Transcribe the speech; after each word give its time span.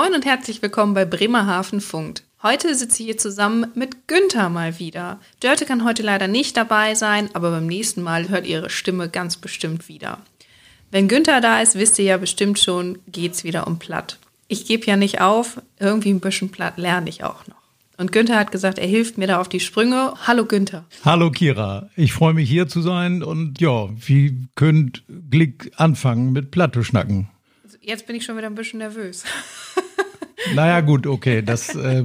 Moin 0.00 0.14
und 0.14 0.24
herzlich 0.24 0.62
willkommen 0.62 0.94
bei 0.94 1.04
Bremerhaven 1.04 1.80
Funkt. 1.80 2.22
Heute 2.40 2.72
sitze 2.76 3.02
ich 3.02 3.06
hier 3.06 3.18
zusammen 3.18 3.66
mit 3.74 4.06
Günther 4.06 4.48
mal 4.48 4.78
wieder. 4.78 5.18
Dörte 5.40 5.64
kann 5.66 5.84
heute 5.84 6.04
leider 6.04 6.28
nicht 6.28 6.56
dabei 6.56 6.94
sein, 6.94 7.28
aber 7.32 7.50
beim 7.50 7.66
nächsten 7.66 8.02
Mal 8.02 8.28
hört 8.28 8.46
ihre 8.46 8.70
Stimme 8.70 9.08
ganz 9.08 9.36
bestimmt 9.36 9.88
wieder. 9.88 10.18
Wenn 10.92 11.08
Günther 11.08 11.40
da 11.40 11.60
ist, 11.60 11.74
wisst 11.74 11.98
ihr 11.98 12.04
ja 12.04 12.16
bestimmt 12.16 12.60
schon, 12.60 13.00
geht's 13.08 13.42
wieder 13.42 13.66
um 13.66 13.80
Platt. 13.80 14.20
Ich 14.46 14.66
gebe 14.66 14.86
ja 14.86 14.96
nicht 14.96 15.20
auf, 15.20 15.60
irgendwie 15.80 16.10
ein 16.10 16.20
bisschen 16.20 16.50
Platt 16.50 16.78
lerne 16.78 17.08
ich 17.08 17.24
auch 17.24 17.44
noch. 17.48 17.56
Und 17.96 18.12
Günther 18.12 18.38
hat 18.38 18.52
gesagt, 18.52 18.78
er 18.78 18.86
hilft 18.86 19.18
mir 19.18 19.26
da 19.26 19.40
auf 19.40 19.48
die 19.48 19.58
Sprünge. 19.58 20.14
Hallo 20.28 20.44
Günther. 20.44 20.84
Hallo 21.04 21.32
Kira, 21.32 21.90
ich 21.96 22.12
freue 22.12 22.34
mich 22.34 22.48
hier 22.48 22.68
zu 22.68 22.82
sein 22.82 23.24
und 23.24 23.60
ja, 23.60 23.88
wie 23.96 24.46
könnt 24.54 25.02
Glick 25.28 25.72
anfangen 25.74 26.30
mit 26.30 26.52
Platte 26.52 26.84
schnacken? 26.84 27.30
Jetzt 27.88 28.06
bin 28.06 28.16
ich 28.16 28.24
schon 28.26 28.36
wieder 28.36 28.48
ein 28.48 28.54
bisschen 28.54 28.80
nervös. 28.80 29.24
Naja, 30.54 30.80
gut, 30.80 31.06
okay, 31.06 31.42
das 31.42 31.74
äh, 31.74 32.04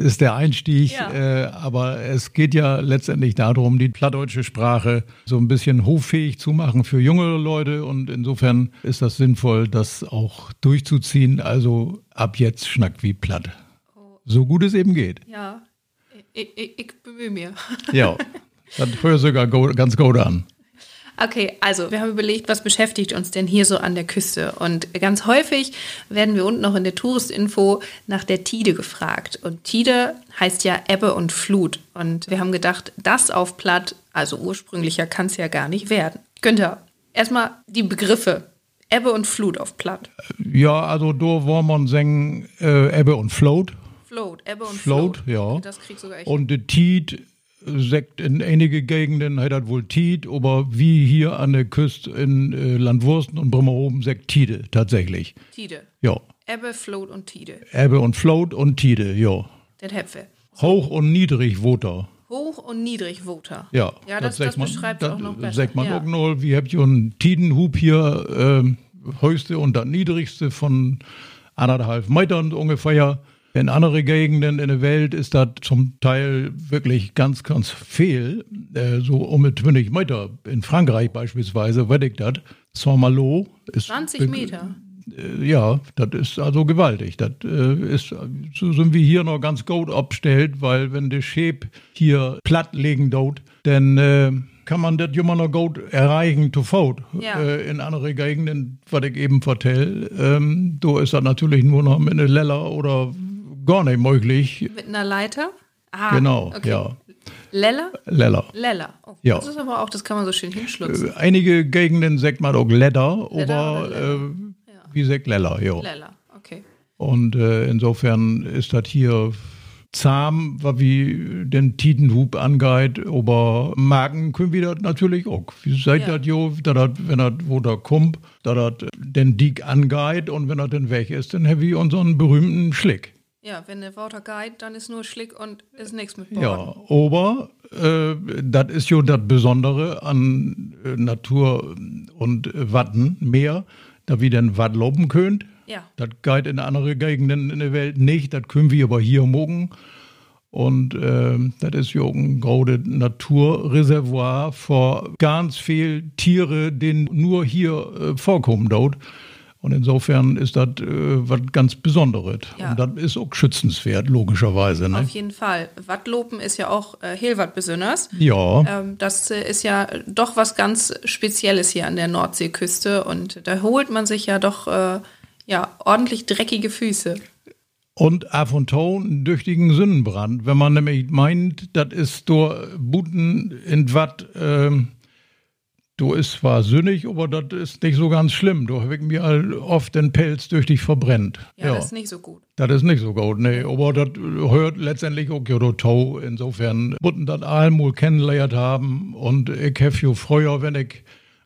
ist 0.00 0.20
der 0.20 0.34
Einstieg. 0.34 0.92
Ja. 0.92 1.12
Äh, 1.12 1.44
aber 1.48 2.00
es 2.00 2.32
geht 2.32 2.54
ja 2.54 2.80
letztendlich 2.80 3.34
darum, 3.34 3.78
die 3.78 3.90
plattdeutsche 3.90 4.42
Sprache 4.42 5.04
so 5.26 5.36
ein 5.36 5.46
bisschen 5.46 5.84
hoffähig 5.84 6.40
zu 6.40 6.52
machen 6.52 6.84
für 6.84 6.98
junge 6.98 7.36
Leute. 7.36 7.84
Und 7.84 8.08
insofern 8.08 8.72
ist 8.82 9.02
das 9.02 9.18
sinnvoll, 9.18 9.68
das 9.68 10.02
auch 10.02 10.52
durchzuziehen. 10.62 11.38
Also 11.38 12.02
ab 12.10 12.38
jetzt 12.38 12.66
schnackt 12.66 13.02
wie 13.02 13.12
platt. 13.12 13.50
Oh. 13.94 14.18
So 14.24 14.46
gut 14.46 14.64
es 14.64 14.74
eben 14.74 14.94
geht. 14.94 15.20
Ja, 15.28 15.62
ich, 16.32 16.56
ich, 16.56 16.78
ich 16.78 17.02
bemühe 17.02 17.30
mich. 17.30 17.48
Ja, 17.92 18.16
das 18.78 19.02
hört 19.02 19.20
sogar 19.20 19.46
ganz 19.46 19.96
gut 19.96 20.16
an. 20.16 20.44
Okay, 21.16 21.56
also 21.60 21.90
wir 21.90 22.00
haben 22.00 22.10
überlegt, 22.10 22.48
was 22.48 22.62
beschäftigt 22.62 23.12
uns 23.12 23.30
denn 23.30 23.46
hier 23.46 23.64
so 23.64 23.78
an 23.78 23.94
der 23.94 24.04
Küste? 24.04 24.52
Und 24.52 24.92
ganz 24.94 25.26
häufig 25.26 25.72
werden 26.08 26.34
wir 26.34 26.44
unten 26.44 26.60
noch 26.60 26.74
in 26.74 26.84
der 26.84 26.94
Touristinfo 26.94 27.82
nach 28.06 28.24
der 28.24 28.44
Tide 28.44 28.74
gefragt. 28.74 29.38
Und 29.42 29.64
Tide 29.64 30.14
heißt 30.38 30.64
ja 30.64 30.78
Ebbe 30.88 31.14
und 31.14 31.32
Flut. 31.32 31.80
Und 31.94 32.28
wir 32.28 32.38
haben 32.38 32.52
gedacht, 32.52 32.92
das 32.96 33.30
auf 33.30 33.56
Platt, 33.56 33.96
also 34.12 34.36
ursprünglicher 34.36 35.06
kann 35.06 35.26
es 35.26 35.36
ja 35.36 35.48
gar 35.48 35.68
nicht 35.68 35.88
werden. 35.88 36.20
Günther, 36.42 36.82
erstmal 37.12 37.52
die 37.66 37.82
Begriffe. 37.82 38.44
Ebbe 38.88 39.10
und 39.10 39.26
Flut 39.26 39.58
auf 39.58 39.76
Platt. 39.76 40.10
Ja, 40.38 40.82
also 40.82 41.12
da 41.12 41.44
wollen 41.44 41.88
sagen 41.88 42.48
äh, 42.60 43.00
Ebbe 43.00 43.16
und 43.16 43.30
Float. 43.30 43.72
Float, 44.04 44.42
Ebbe 44.46 44.64
und 44.64 44.76
Float. 44.76 45.16
Float, 45.16 45.28
ja. 45.28 45.60
Das 45.60 45.80
kriegst 45.80 46.04
du 46.04 46.12
echt. 46.12 46.26
Und 46.28 46.48
die 46.48 46.66
Tide 46.66 47.18
sagt 47.66 48.20
in 48.20 48.42
einige 48.42 48.82
Gegenden 48.82 49.40
hat 49.40 49.52
das 49.52 49.66
wohl 49.66 49.84
Tied, 49.84 50.26
aber 50.26 50.66
wie 50.70 51.06
hier 51.06 51.38
an 51.38 51.52
der 51.52 51.64
Küste 51.64 52.10
in 52.10 52.52
äh, 52.52 52.76
Landwursten 52.76 53.38
und 53.38 53.50
Bremerhoven 53.50 54.02
sagt 54.02 54.28
Tide 54.28 54.64
tatsächlich. 54.70 55.34
Tide. 55.52 55.82
Ja. 56.00 56.20
Ebbe, 56.46 56.72
Float 56.72 57.10
und 57.10 57.26
Tide. 57.26 57.60
Ebbe 57.72 57.98
und 58.00 58.14
Float 58.14 58.54
und 58.54 58.76
Tide, 58.76 59.14
ja. 59.14 59.44
Das 59.78 59.92
Häpfe. 59.92 60.26
Hoch 60.60 60.88
und 60.88 61.12
niedrig 61.12 61.58
Voter. 61.58 62.08
Hoch 62.28 62.58
und 62.58 62.82
niedrig 62.82 63.22
Voter. 63.22 63.68
Ja, 63.72 63.92
ja 64.08 64.20
das, 64.20 64.36
das, 64.36 64.46
das 64.46 64.56
man, 64.56 64.68
beschreibt 64.68 65.02
das, 65.02 65.12
auch 65.12 65.18
noch 65.18 65.34
besser. 65.34 65.54
Sagt 65.54 65.74
man 65.74 65.86
ja. 65.86 65.98
auch 65.98 66.04
noch, 66.04 66.36
wie 66.40 66.56
habt 66.56 66.72
ihr 66.72 66.80
einen 66.80 67.18
Tidenhub 67.18 67.76
hier, 67.76 68.64
äh, 68.64 69.20
höchste 69.20 69.58
und 69.58 69.76
das 69.76 69.84
niedrigste 69.84 70.50
von 70.50 70.98
anderthalb 71.54 72.08
Metern 72.08 72.52
ungefähr. 72.52 73.20
In 73.56 73.70
anderen 73.70 74.04
Gegenden 74.04 74.58
in 74.58 74.68
der 74.68 74.82
Welt 74.82 75.14
ist 75.14 75.32
das 75.32 75.48
zum 75.62 75.94
Teil 76.00 76.52
wirklich 76.54 77.14
ganz, 77.14 77.42
ganz 77.42 77.70
viel. 77.70 78.44
Äh, 78.74 79.00
so 79.00 79.16
um 79.16 79.40
mit 79.40 79.58
20 79.58 79.90
Meter. 79.90 80.28
In 80.44 80.60
Frankreich 80.60 81.10
beispielsweise, 81.10 81.88
weiß 81.88 82.02
ich 82.02 82.16
das. 82.16 82.34
Saint-Malo 82.74 83.46
ist. 83.72 83.86
20 83.86 84.28
Meter. 84.28 84.74
Äh, 85.16 85.42
ja, 85.42 85.80
das 85.94 86.08
ist 86.12 86.38
also 86.38 86.66
gewaltig. 86.66 87.16
Das 87.16 87.30
äh, 87.44 87.94
ist, 87.94 88.14
so 88.54 88.72
sind 88.74 88.92
wir 88.92 89.02
hier 89.02 89.24
noch 89.24 89.40
ganz 89.40 89.64
gut 89.64 89.90
abgestellt, 89.90 90.60
weil 90.60 90.92
wenn 90.92 91.08
der 91.08 91.22
Schäb 91.22 91.66
hier 91.94 92.38
platt 92.44 92.74
legen 92.74 93.08
dort, 93.08 93.40
dann 93.62 93.96
äh, 93.96 94.32
kann 94.66 94.82
man 94.82 94.98
das 94.98 95.16
immer 95.16 95.34
noch 95.34 95.50
gut 95.50 95.80
erreichen 95.92 96.52
zu 96.52 96.62
Fout. 96.62 96.96
Ja. 97.18 97.40
Äh, 97.40 97.70
in 97.70 97.80
anderen 97.80 98.14
Gegenden, 98.14 98.80
was 98.90 99.02
ich 99.04 99.16
eben 99.16 99.40
vertelle, 99.40 100.10
ähm, 100.18 100.76
da 100.78 101.00
ist 101.00 101.14
das 101.14 101.22
natürlich 101.22 101.64
nur 101.64 101.82
noch 101.82 101.98
mit 101.98 102.12
einer 102.12 102.28
Leller 102.28 102.70
oder 102.70 103.14
gar 103.66 103.84
nicht 103.84 103.98
möglich. 103.98 104.70
Mit 104.74 104.86
einer 104.86 105.04
Leiter? 105.04 105.50
Ah, 105.92 106.14
genau, 106.14 106.52
okay. 106.54 106.68
ja. 106.68 106.96
Leller? 107.50 107.92
Leller. 108.04 108.44
Leller. 108.52 108.94
Oh, 109.02 109.16
ja. 109.22 109.36
Das 109.36 109.46
ist 109.46 109.56
aber 109.56 109.82
auch, 109.82 109.90
das 109.90 110.04
kann 110.04 110.16
man 110.16 110.26
so 110.26 110.32
schön 110.32 110.52
hinschlutzen. 110.52 111.08
Äh, 111.08 111.16
einige 111.16 111.64
Gegenden 111.64 112.18
sagt 112.18 112.40
man 112.40 112.54
auch 112.54 112.68
Ledder 112.68 113.28
aber. 113.30 113.90
Äh, 113.92 114.72
ja. 114.72 114.80
wie 114.92 115.04
sagt 115.04 115.26
Leller, 115.26 115.60
ja. 115.62 115.80
Leller, 115.80 116.12
okay. 116.36 116.62
Und 116.96 117.34
äh, 117.36 117.68
insofern 117.68 118.44
ist 118.44 118.72
das 118.72 118.86
hier 118.86 119.32
zahm, 119.92 120.58
wie 120.78 121.44
den 121.44 121.76
Tidenhub 121.76 122.36
angeht, 122.36 123.00
aber 123.06 123.72
Marken 123.76 124.32
können 124.32 124.52
wir 124.52 124.62
das 124.62 124.80
natürlich 124.82 125.26
auch. 125.26 125.46
Wie 125.62 125.80
seid 125.80 126.02
ja. 126.02 126.18
das 126.18 126.26
jo, 126.26 126.52
dat, 126.62 126.92
wenn 127.08 127.18
das 127.18 127.32
wo 127.46 127.60
da 127.60 127.76
kommt, 127.76 128.18
da 128.42 128.54
das 128.54 128.88
den 128.98 129.36
Dick 129.36 129.64
angeht 129.66 130.28
und 130.28 130.48
wenn 130.48 130.58
er 130.58 130.68
dann 130.68 130.90
weg 130.90 131.10
ist, 131.10 131.32
dann 131.32 131.46
haben 131.46 131.60
wir 131.60 131.78
unseren 131.78 132.18
berühmten 132.18 132.72
Schlick. 132.72 133.15
Ja, 133.46 133.62
wenn 133.68 133.80
der 133.80 133.94
Water 133.94 134.20
geht, 134.20 134.60
dann 134.60 134.74
ist 134.74 134.90
nur 134.90 135.04
Schlick 135.04 135.38
und 135.38 135.62
ist 135.72 135.92
nichts 135.92 136.16
mit 136.16 136.30
Bord. 136.30 136.42
Ja, 136.42 136.74
aber 136.96 137.50
äh, 137.70 138.16
das 138.42 138.72
ist 138.72 138.90
ja 138.90 139.00
das 139.02 139.20
Besondere 139.22 140.02
an 140.02 140.74
äh, 140.84 140.96
Natur 140.96 141.76
und 142.18 142.48
äh, 142.48 142.72
Watten 142.72 143.16
mehr, 143.20 143.64
da 144.06 144.20
wir 144.20 144.30
den 144.30 144.56
Watt 144.56 144.74
loben 144.74 145.06
könnt. 145.06 145.46
Ja. 145.68 145.84
Das 145.94 146.08
geht 146.22 146.48
in 146.48 146.58
anderen 146.58 146.98
Gegenden 146.98 147.50
in 147.50 147.60
der 147.60 147.72
Welt 147.72 147.98
nicht, 147.98 148.34
das 148.34 148.42
können 148.48 148.72
wir 148.72 148.86
aber 148.86 149.00
hier 149.00 149.24
morgen. 149.24 149.70
Und 150.50 150.96
äh, 150.96 151.38
das 151.60 151.86
ist 151.86 151.92
ja 151.92 152.02
ein 152.02 152.40
großes 152.40 152.80
Naturreservoir 152.84 154.50
für 154.50 155.14
ganz 155.18 155.56
viele 155.56 156.02
Tiere, 156.16 156.72
die 156.72 156.94
nur 156.94 157.44
hier 157.44 157.92
äh, 157.94 158.16
vorkommen 158.16 158.68
dort. 158.68 158.96
Und 159.60 159.72
insofern 159.72 160.36
ist 160.36 160.54
das 160.54 160.68
äh, 160.80 160.84
was 160.86 161.40
ganz 161.50 161.74
Besonderes. 161.74 162.40
Ja. 162.58 162.70
Und 162.70 162.78
das 162.78 162.90
ist 162.96 163.16
auch 163.16 163.34
schützenswert, 163.34 164.08
logischerweise. 164.08 164.88
Ne? 164.88 164.98
Auf 164.98 165.08
jeden 165.08 165.30
Fall. 165.32 165.68
Wattlopen 165.86 166.40
ist 166.40 166.56
ja 166.56 166.68
auch 166.68 167.02
äh, 167.02 167.16
Hilwat 167.16 167.54
besonders. 167.54 168.08
Ja. 168.18 168.60
Ähm, 168.60 168.98
das 168.98 169.30
äh, 169.30 169.48
ist 169.48 169.62
ja 169.62 169.88
doch 170.06 170.36
was 170.36 170.54
ganz 170.54 170.94
Spezielles 171.04 171.70
hier 171.70 171.86
an 171.86 171.96
der 171.96 172.08
Nordseeküste. 172.08 173.04
Und 173.04 173.40
da 173.44 173.62
holt 173.62 173.90
man 173.90 174.06
sich 174.06 174.26
ja 174.26 174.38
doch 174.38 174.68
äh, 174.68 175.00
ja, 175.46 175.70
ordentlich 175.84 176.26
dreckige 176.26 176.70
Füße. 176.70 177.16
Und 177.98 178.34
ab 178.34 178.52
und 178.52 178.68
zu 178.68 179.00
einen 179.02 179.24
düchtigen 179.24 179.72
Sündenbrand. 179.72 180.44
Wenn 180.44 180.58
man 180.58 180.74
nämlich 180.74 181.08
meint, 181.08 181.74
das 181.74 181.92
ist 181.92 182.28
durch 182.28 182.68
Buten 182.78 183.52
in 183.64 183.94
Watt. 183.94 184.28
Ähm, 184.38 184.88
Du 185.98 186.12
ist 186.12 186.32
zwar 186.32 186.62
sünnig, 186.62 187.08
aber 187.08 187.26
das 187.26 187.58
ist 187.58 187.82
nicht 187.82 187.96
so 187.96 188.10
ganz 188.10 188.32
schlimm. 188.32 188.66
Du 188.66 188.82
hast 188.82 189.00
mir 189.00 189.62
oft 189.62 189.94
den 189.94 190.12
Pelz 190.12 190.46
durch 190.48 190.66
dich 190.66 190.82
verbrennt. 190.82 191.38
Ja, 191.56 191.68
ja, 191.68 191.74
das 191.76 191.86
ist 191.86 191.92
nicht 191.92 192.08
so 192.08 192.18
gut. 192.18 192.42
Das 192.56 192.70
ist 192.70 192.82
nicht 192.82 193.00
so 193.00 193.14
gut, 193.14 193.38
nee. 193.38 193.62
Aber 193.62 193.94
das 193.94 194.10
hört 194.20 194.76
letztendlich 194.76 195.30
auch 195.30 195.40
ja 195.48 195.72
Tau. 195.72 196.18
Insofern 196.18 196.96
müssen 197.00 197.24
das 197.24 197.40
einmal 197.40 197.92
kennengelernt 197.92 198.52
haben. 198.52 199.14
Und 199.14 199.48
ich 199.48 199.80
habe 199.80 199.96
ja 200.02 200.12
früher, 200.12 200.60
wenn 200.60 200.74
ich 200.74 201.02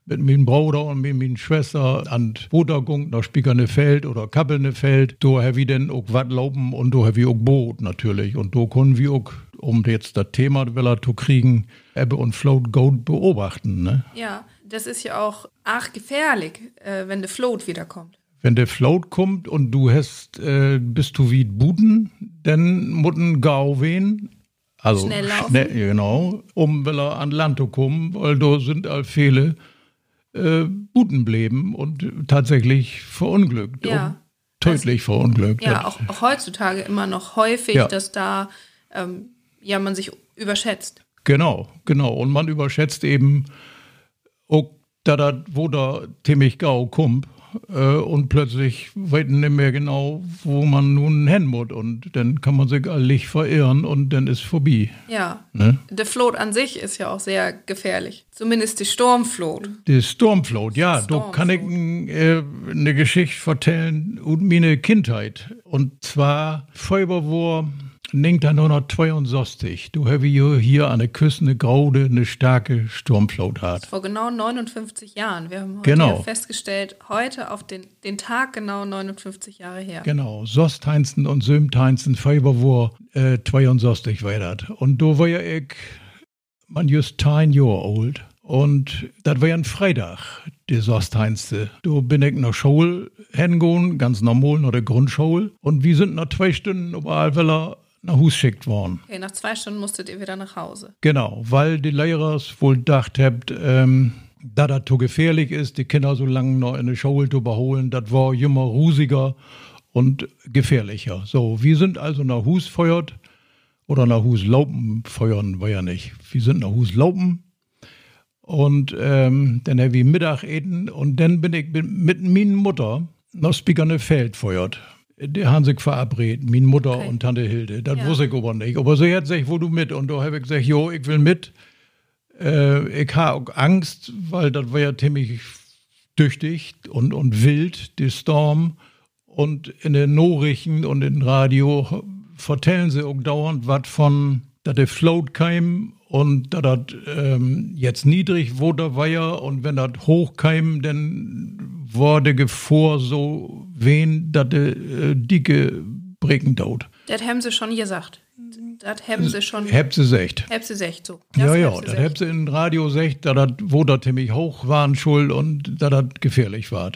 mit 0.07 0.21
meinem 0.21 0.45
Bruder 0.47 0.87
und 0.87 1.01
mit 1.01 1.15
meiner 1.15 1.37
Schwester 1.37 2.03
an 2.11 2.35
Bodergung 2.51 3.11
nach 3.11 3.23
Spiekerne 3.23 3.69
Feld 3.69 4.05
oder 4.05 4.27
Kappelne 4.27 4.73
Feld, 4.73 5.17
da 5.21 5.45
habe 5.45 5.61
ich 5.61 5.69
dann 5.69 5.91
auch 5.91 6.07
was 6.09 6.29
laufen 6.29 6.73
und 6.73 6.93
da 6.93 7.07
habe 7.07 7.21
ich 7.21 7.27
auch 7.27 7.35
Boot 7.35 7.81
natürlich. 7.81 8.37
Und 8.37 8.57
da 8.57 8.67
können 8.67 8.99
wir 8.99 9.13
auch 9.13 9.33
um 9.61 9.85
jetzt 9.85 10.17
das 10.17 10.27
Thema 10.33 10.67
zu 11.03 11.15
kriegen, 11.15 11.67
Ebbe 11.95 12.17
und 12.17 12.35
Float 12.35 12.73
Goat 12.73 13.05
beobachten. 13.05 13.83
Ne? 13.83 14.05
Ja, 14.15 14.45
das 14.65 14.87
ist 14.87 15.03
ja 15.03 15.21
auch 15.21 15.47
ach 15.65 15.93
gefährlich, 15.93 16.61
äh, 16.77 17.07
wenn 17.07 17.21
der 17.21 17.29
Float 17.29 17.67
wiederkommt. 17.67 18.19
Wenn 18.43 18.55
der 18.55 18.67
Float 18.67 19.11
kommt 19.11 19.49
und 19.49 19.71
du 19.71 19.91
hast, 19.91 20.39
äh, 20.39 20.79
bist 20.81 21.19
du 21.19 21.31
wie 21.31 21.45
Buden, 21.45 22.11
dann 22.43 22.89
mutten 22.91 23.41
Gau 23.41 23.81
wehen. 23.81 24.31
Also 24.79 25.07
schnell 25.07 25.27
laufen. 25.27 25.51
Schnell, 25.51 25.69
genau, 25.69 26.43
um 26.55 26.87
will 26.87 26.99
er 26.99 27.19
an 27.19 27.33
Land 27.33 27.59
zu 27.59 27.67
kommen, 27.67 28.15
weil 28.15 28.39
da 28.39 28.59
sind 28.59 28.87
all 28.87 29.05
viele 29.05 29.57
äh, 30.33 30.65
Buden 30.65 31.25
blieben 31.27 31.75
und 31.75 32.29
tatsächlich 32.29 33.03
verunglückt. 33.03 33.85
Ja. 33.85 34.17
Tödlich 34.61 35.03
verunglückt. 35.03 35.65
Ja, 35.65 35.87
auch, 35.87 35.99
auch, 36.07 36.21
heutzutage 36.21 36.81
immer 36.81 37.07
noch 37.07 37.37
häufig, 37.37 37.77
ja. 37.77 37.89
dass 37.89 38.13
da 38.13 38.51
ähm, 38.91 39.31
ja 39.61 39.79
man 39.79 39.95
sich 39.95 40.11
überschätzt. 40.37 41.03
Genau, 41.25 41.69
genau. 41.85 42.13
Und 42.13 42.31
man 42.31 42.49
überschätzt 42.49 43.05
eben, 43.05 43.45
auch, 44.49 44.71
da, 45.05 45.17
da 45.17 45.45
wo 45.51 45.69
da 45.69 46.07
ziemlich 46.25 46.59
gau 46.59 46.87
kommt, 46.87 47.27
äh, 47.69 47.97
und 47.97 48.29
plötzlich 48.29 48.91
weiten 48.95 49.41
nicht 49.41 49.51
mehr 49.51 49.73
genau, 49.73 50.23
wo 50.45 50.65
man 50.65 50.95
nun 50.95 51.27
hin 51.27 51.47
muss. 51.47 51.71
Und 51.71 52.11
dann 52.13 52.41
kann 52.41 52.57
man 52.57 52.69
sich 52.69 52.89
allig 52.89 53.29
verirren 53.29 53.85
und 53.85 54.11
dann 54.11 54.27
ist 54.27 54.41
vorbei. 54.41 54.91
Ja. 55.09 55.45
Ne? 55.53 55.79
Der 55.91 56.07
Float 56.07 56.37
an 56.37 56.53
sich 56.53 56.79
ist 56.79 56.99
ja 56.99 57.11
auch 57.11 57.21
sehr 57.21 57.53
gefährlich. 57.53 58.27
Zumindest 58.31 58.81
die 58.81 58.85
Sturmflot. 58.85 59.69
Die 59.87 60.03
Sturmflot, 60.03 60.77
ja. 60.77 61.01
Da 61.03 61.31
kann 61.33 61.51
ich 61.51 61.61
äh, 61.61 62.43
eine 62.71 62.95
Geschichte 62.95 63.51
erzählen 63.51 64.19
und 64.23 64.43
meine 64.43 64.79
Kindheit. 64.79 65.55
Und 65.65 66.03
zwar 66.05 66.67
Feuerwehr 66.73 67.69
1962, 68.13 69.93
du 69.93 70.09
hast 70.09 70.23
hier 70.23 70.89
an 70.89 70.99
der 70.99 71.09
Küste 71.09 71.45
eine 71.45 71.57
graude, 71.57 72.07
eine 72.07 72.27
starke 72.27 72.89
Sturmflut 72.89 73.63
hat. 73.63 73.87
Vor 73.87 74.03
genau 74.03 74.31
59 74.31 75.15
Jahren. 75.15 75.51
Wir 75.51 75.61
haben 75.61 75.79
heute 75.79 75.91
genau. 75.91 76.23
festgestellt, 76.23 76.97
heute 77.09 77.53
auf 77.53 77.65
den, 77.65 77.87
den 78.03 78.19
Tag 78.19 78.53
genau 78.53 78.85
59 78.85 79.59
Jahre 79.59 79.81
her. 79.81 80.03
Genau, 80.05 80.45
Sosteinsten 80.45 81.27
und 81.27 81.45
Sömteinsten, 81.45 82.17
Februar 82.17 82.93
äh, 83.13 83.39
62 83.45 84.23
war 84.25 84.39
das. 84.39 84.69
Und 84.71 85.01
da 85.01 85.19
war 85.19 85.29
ja 85.29 85.41
ich, 85.41 85.75
man 86.67 86.89
just 86.89 87.21
10 87.21 87.53
Jahre 87.53 88.01
alt. 88.01 88.25
Und 88.43 89.11
das 89.23 89.41
war 89.41 89.47
ja 89.47 89.55
ein 89.55 89.63
Freitag, 89.63 90.19
die 90.69 90.81
Sosteinste. 90.81 91.71
Da 91.85 92.01
bin 92.01 92.23
ich 92.23 92.35
nach 92.35 92.53
Schule 92.55 93.13
hingegangen, 93.33 93.97
ganz 93.97 94.23
normal, 94.23 94.59
nach 94.59 94.73
der 94.73 94.83
Grundschule. 94.83 95.53
Und 95.61 95.85
wir 95.85 95.95
sind 95.95 96.17
nach 96.17 96.31
zwei 96.31 96.53
Stunden 96.53 96.97
auf 96.97 97.07
Alweller 97.07 97.77
nach 98.03 98.17
Hus 98.17 98.35
schickt 98.35 98.67
worden. 98.67 99.01
Okay, 99.05 99.19
nach 99.19 99.31
zwei 99.33 99.55
Stunden 99.55 99.81
musstet 99.81 100.09
ihr 100.09 100.21
wieder 100.21 100.37
nach 100.37 100.57
Hause. 100.57 100.95
Genau, 101.01 101.43
weil 101.45 101.81
die 101.81 101.91
Lehrer 101.91 102.41
wohl 102.61 102.77
gedacht 102.77 103.19
habt, 103.19 103.53
ähm, 103.63 104.13
da 104.43 104.67
das 104.67 104.83
zu 104.87 104.97
gefährlich 104.97 105.51
ist, 105.51 105.77
die 105.79 105.85
Kinder 105.85 106.17
so 106.17 106.25
lange 106.25 106.57
noch 106.57 106.77
in 106.77 106.87
der 106.87 106.97
Schule 106.97 107.29
zu 107.29 107.43
beholen, 107.43 107.91
das 107.91 108.11
war 108.11 108.33
immer 108.33 108.63
rusiger 108.63 109.37
und 109.93 110.29
gefährlicher. 110.47 111.25
So, 111.27 111.63
wir 111.63 111.77
sind 111.77 111.99
also 111.99 112.25
nach 112.25 112.45
Hus 112.45 112.67
feuert 112.67 113.15
oder 113.87 114.07
nach 114.07 114.23
Hus 114.23 114.45
Laupen 114.45 115.03
feuern, 115.07 115.61
war 115.61 115.69
ja 115.69 115.83
nicht. 115.83 116.13
Wir 116.33 116.41
sind 116.41 116.61
nach 116.61 116.71
Hus 116.71 116.95
Laupen 116.95 117.45
und 118.41 118.97
ähm, 118.99 119.61
dann 119.65 119.81
habe 119.81 119.99
ich 119.99 120.05
Mittag 120.05 120.43
eten 120.43 120.89
und 120.89 121.17
dann 121.17 121.41
bin 121.41 121.53
ich 121.53 121.67
mit 121.73 122.23
meiner 122.23 122.57
Mutter 122.57 123.07
nach 123.33 123.53
Spiegerne 123.53 123.99
Feld 123.99 124.37
feuert 124.37 124.81
die 125.21 125.47
haben 125.47 125.65
sich 125.65 125.81
verabredet, 125.81 126.49
meine 126.49 126.67
Mutter 126.67 126.99
okay. 126.99 127.09
und 127.09 127.21
Tante 127.21 127.43
Hilde. 127.43 127.83
Das 127.83 127.99
ja. 127.99 128.07
wusste 128.07 128.25
ich 128.27 128.33
aber 128.33 128.55
nicht. 128.55 128.79
Aber 128.79 128.97
sie 128.97 129.15
hat 129.15 129.25
gesagt, 129.25 129.49
wo 129.49 129.59
du 129.59 129.69
mit? 129.69 129.93
Und 129.93 130.09
da 130.09 130.23
habe 130.23 130.37
ich 130.37 130.43
gesagt, 130.45 130.65
jo, 130.65 130.91
ich 130.91 131.07
will 131.07 131.19
mit. 131.19 131.53
Äh, 132.41 133.03
ich 133.03 133.15
habe 133.15 133.51
auch 133.51 133.57
Angst, 133.57 134.13
weil 134.31 134.51
das 134.51 134.73
war 134.73 134.81
ja 134.81 134.97
ziemlich 134.97 135.41
tüchtig 136.17 136.75
und, 136.89 137.13
und 137.13 137.43
wild, 137.45 137.99
die 137.99 138.11
Storm. 138.11 138.77
Und 139.27 139.69
in 139.69 139.93
den 139.93 140.15
Nachrichten 140.15 140.85
und 140.85 141.03
im 141.03 141.23
Radio 141.23 142.05
vertellen 142.35 142.91
sie 142.91 143.07
auch 143.07 143.23
dauernd 143.23 143.67
was 143.67 143.83
von, 143.87 144.43
dass 144.65 144.75
der 144.75 144.89
Float 144.89 145.35
kam 145.35 145.95
und 146.09 146.53
dass 146.55 146.63
das 146.63 146.79
ähm, 147.07 147.73
jetzt 147.77 148.05
niedrig 148.07 148.59
wurde, 148.59 148.97
war 148.97 149.07
ja. 149.07 149.31
Und 149.31 149.65
wenn 149.65 149.77
das 149.77 149.93
hoch 150.07 150.37
kam, 150.37 150.83
dann 150.83 151.80
wurde 151.95 152.35
Gefahr 152.35 152.99
so 152.99 153.67
wen, 153.75 154.33
dass 154.33 154.49
der 154.49 154.77
äh, 154.77 155.15
dicke 155.15 155.85
Brecken 156.21 156.55
dauert. 156.55 156.89
Das 157.07 157.23
haben 157.23 157.41
sie 157.41 157.53
schon 157.53 157.75
gesagt. 157.75 158.21
Das 158.79 159.07
haben 159.09 159.29
sie 159.29 159.43
schon. 159.43 159.71
Habt 159.71 159.93
sie 159.93 160.05
secht. 160.05 160.47
Habt 160.51 160.65
sie 160.65 160.75
secht, 160.75 161.07
so. 161.07 161.21
Das 161.33 161.45
ja, 161.45 161.55
ja, 161.55 161.81
das 161.81 161.97
habt 161.97 162.19
sie 162.19 162.25
in 162.25 162.49
Radio 162.49 162.89
secht, 162.89 163.27
da 163.27 163.35
das, 163.35 163.53
wo 163.63 163.85
das 163.85 164.01
ziemlich 164.01 164.33
hoch 164.33 164.67
waren 164.67 164.95
schuld 164.95 165.31
und 165.31 165.83
da 165.83 165.91
das 165.91 166.07
gefährlich 166.21 166.73
war. 166.73 166.93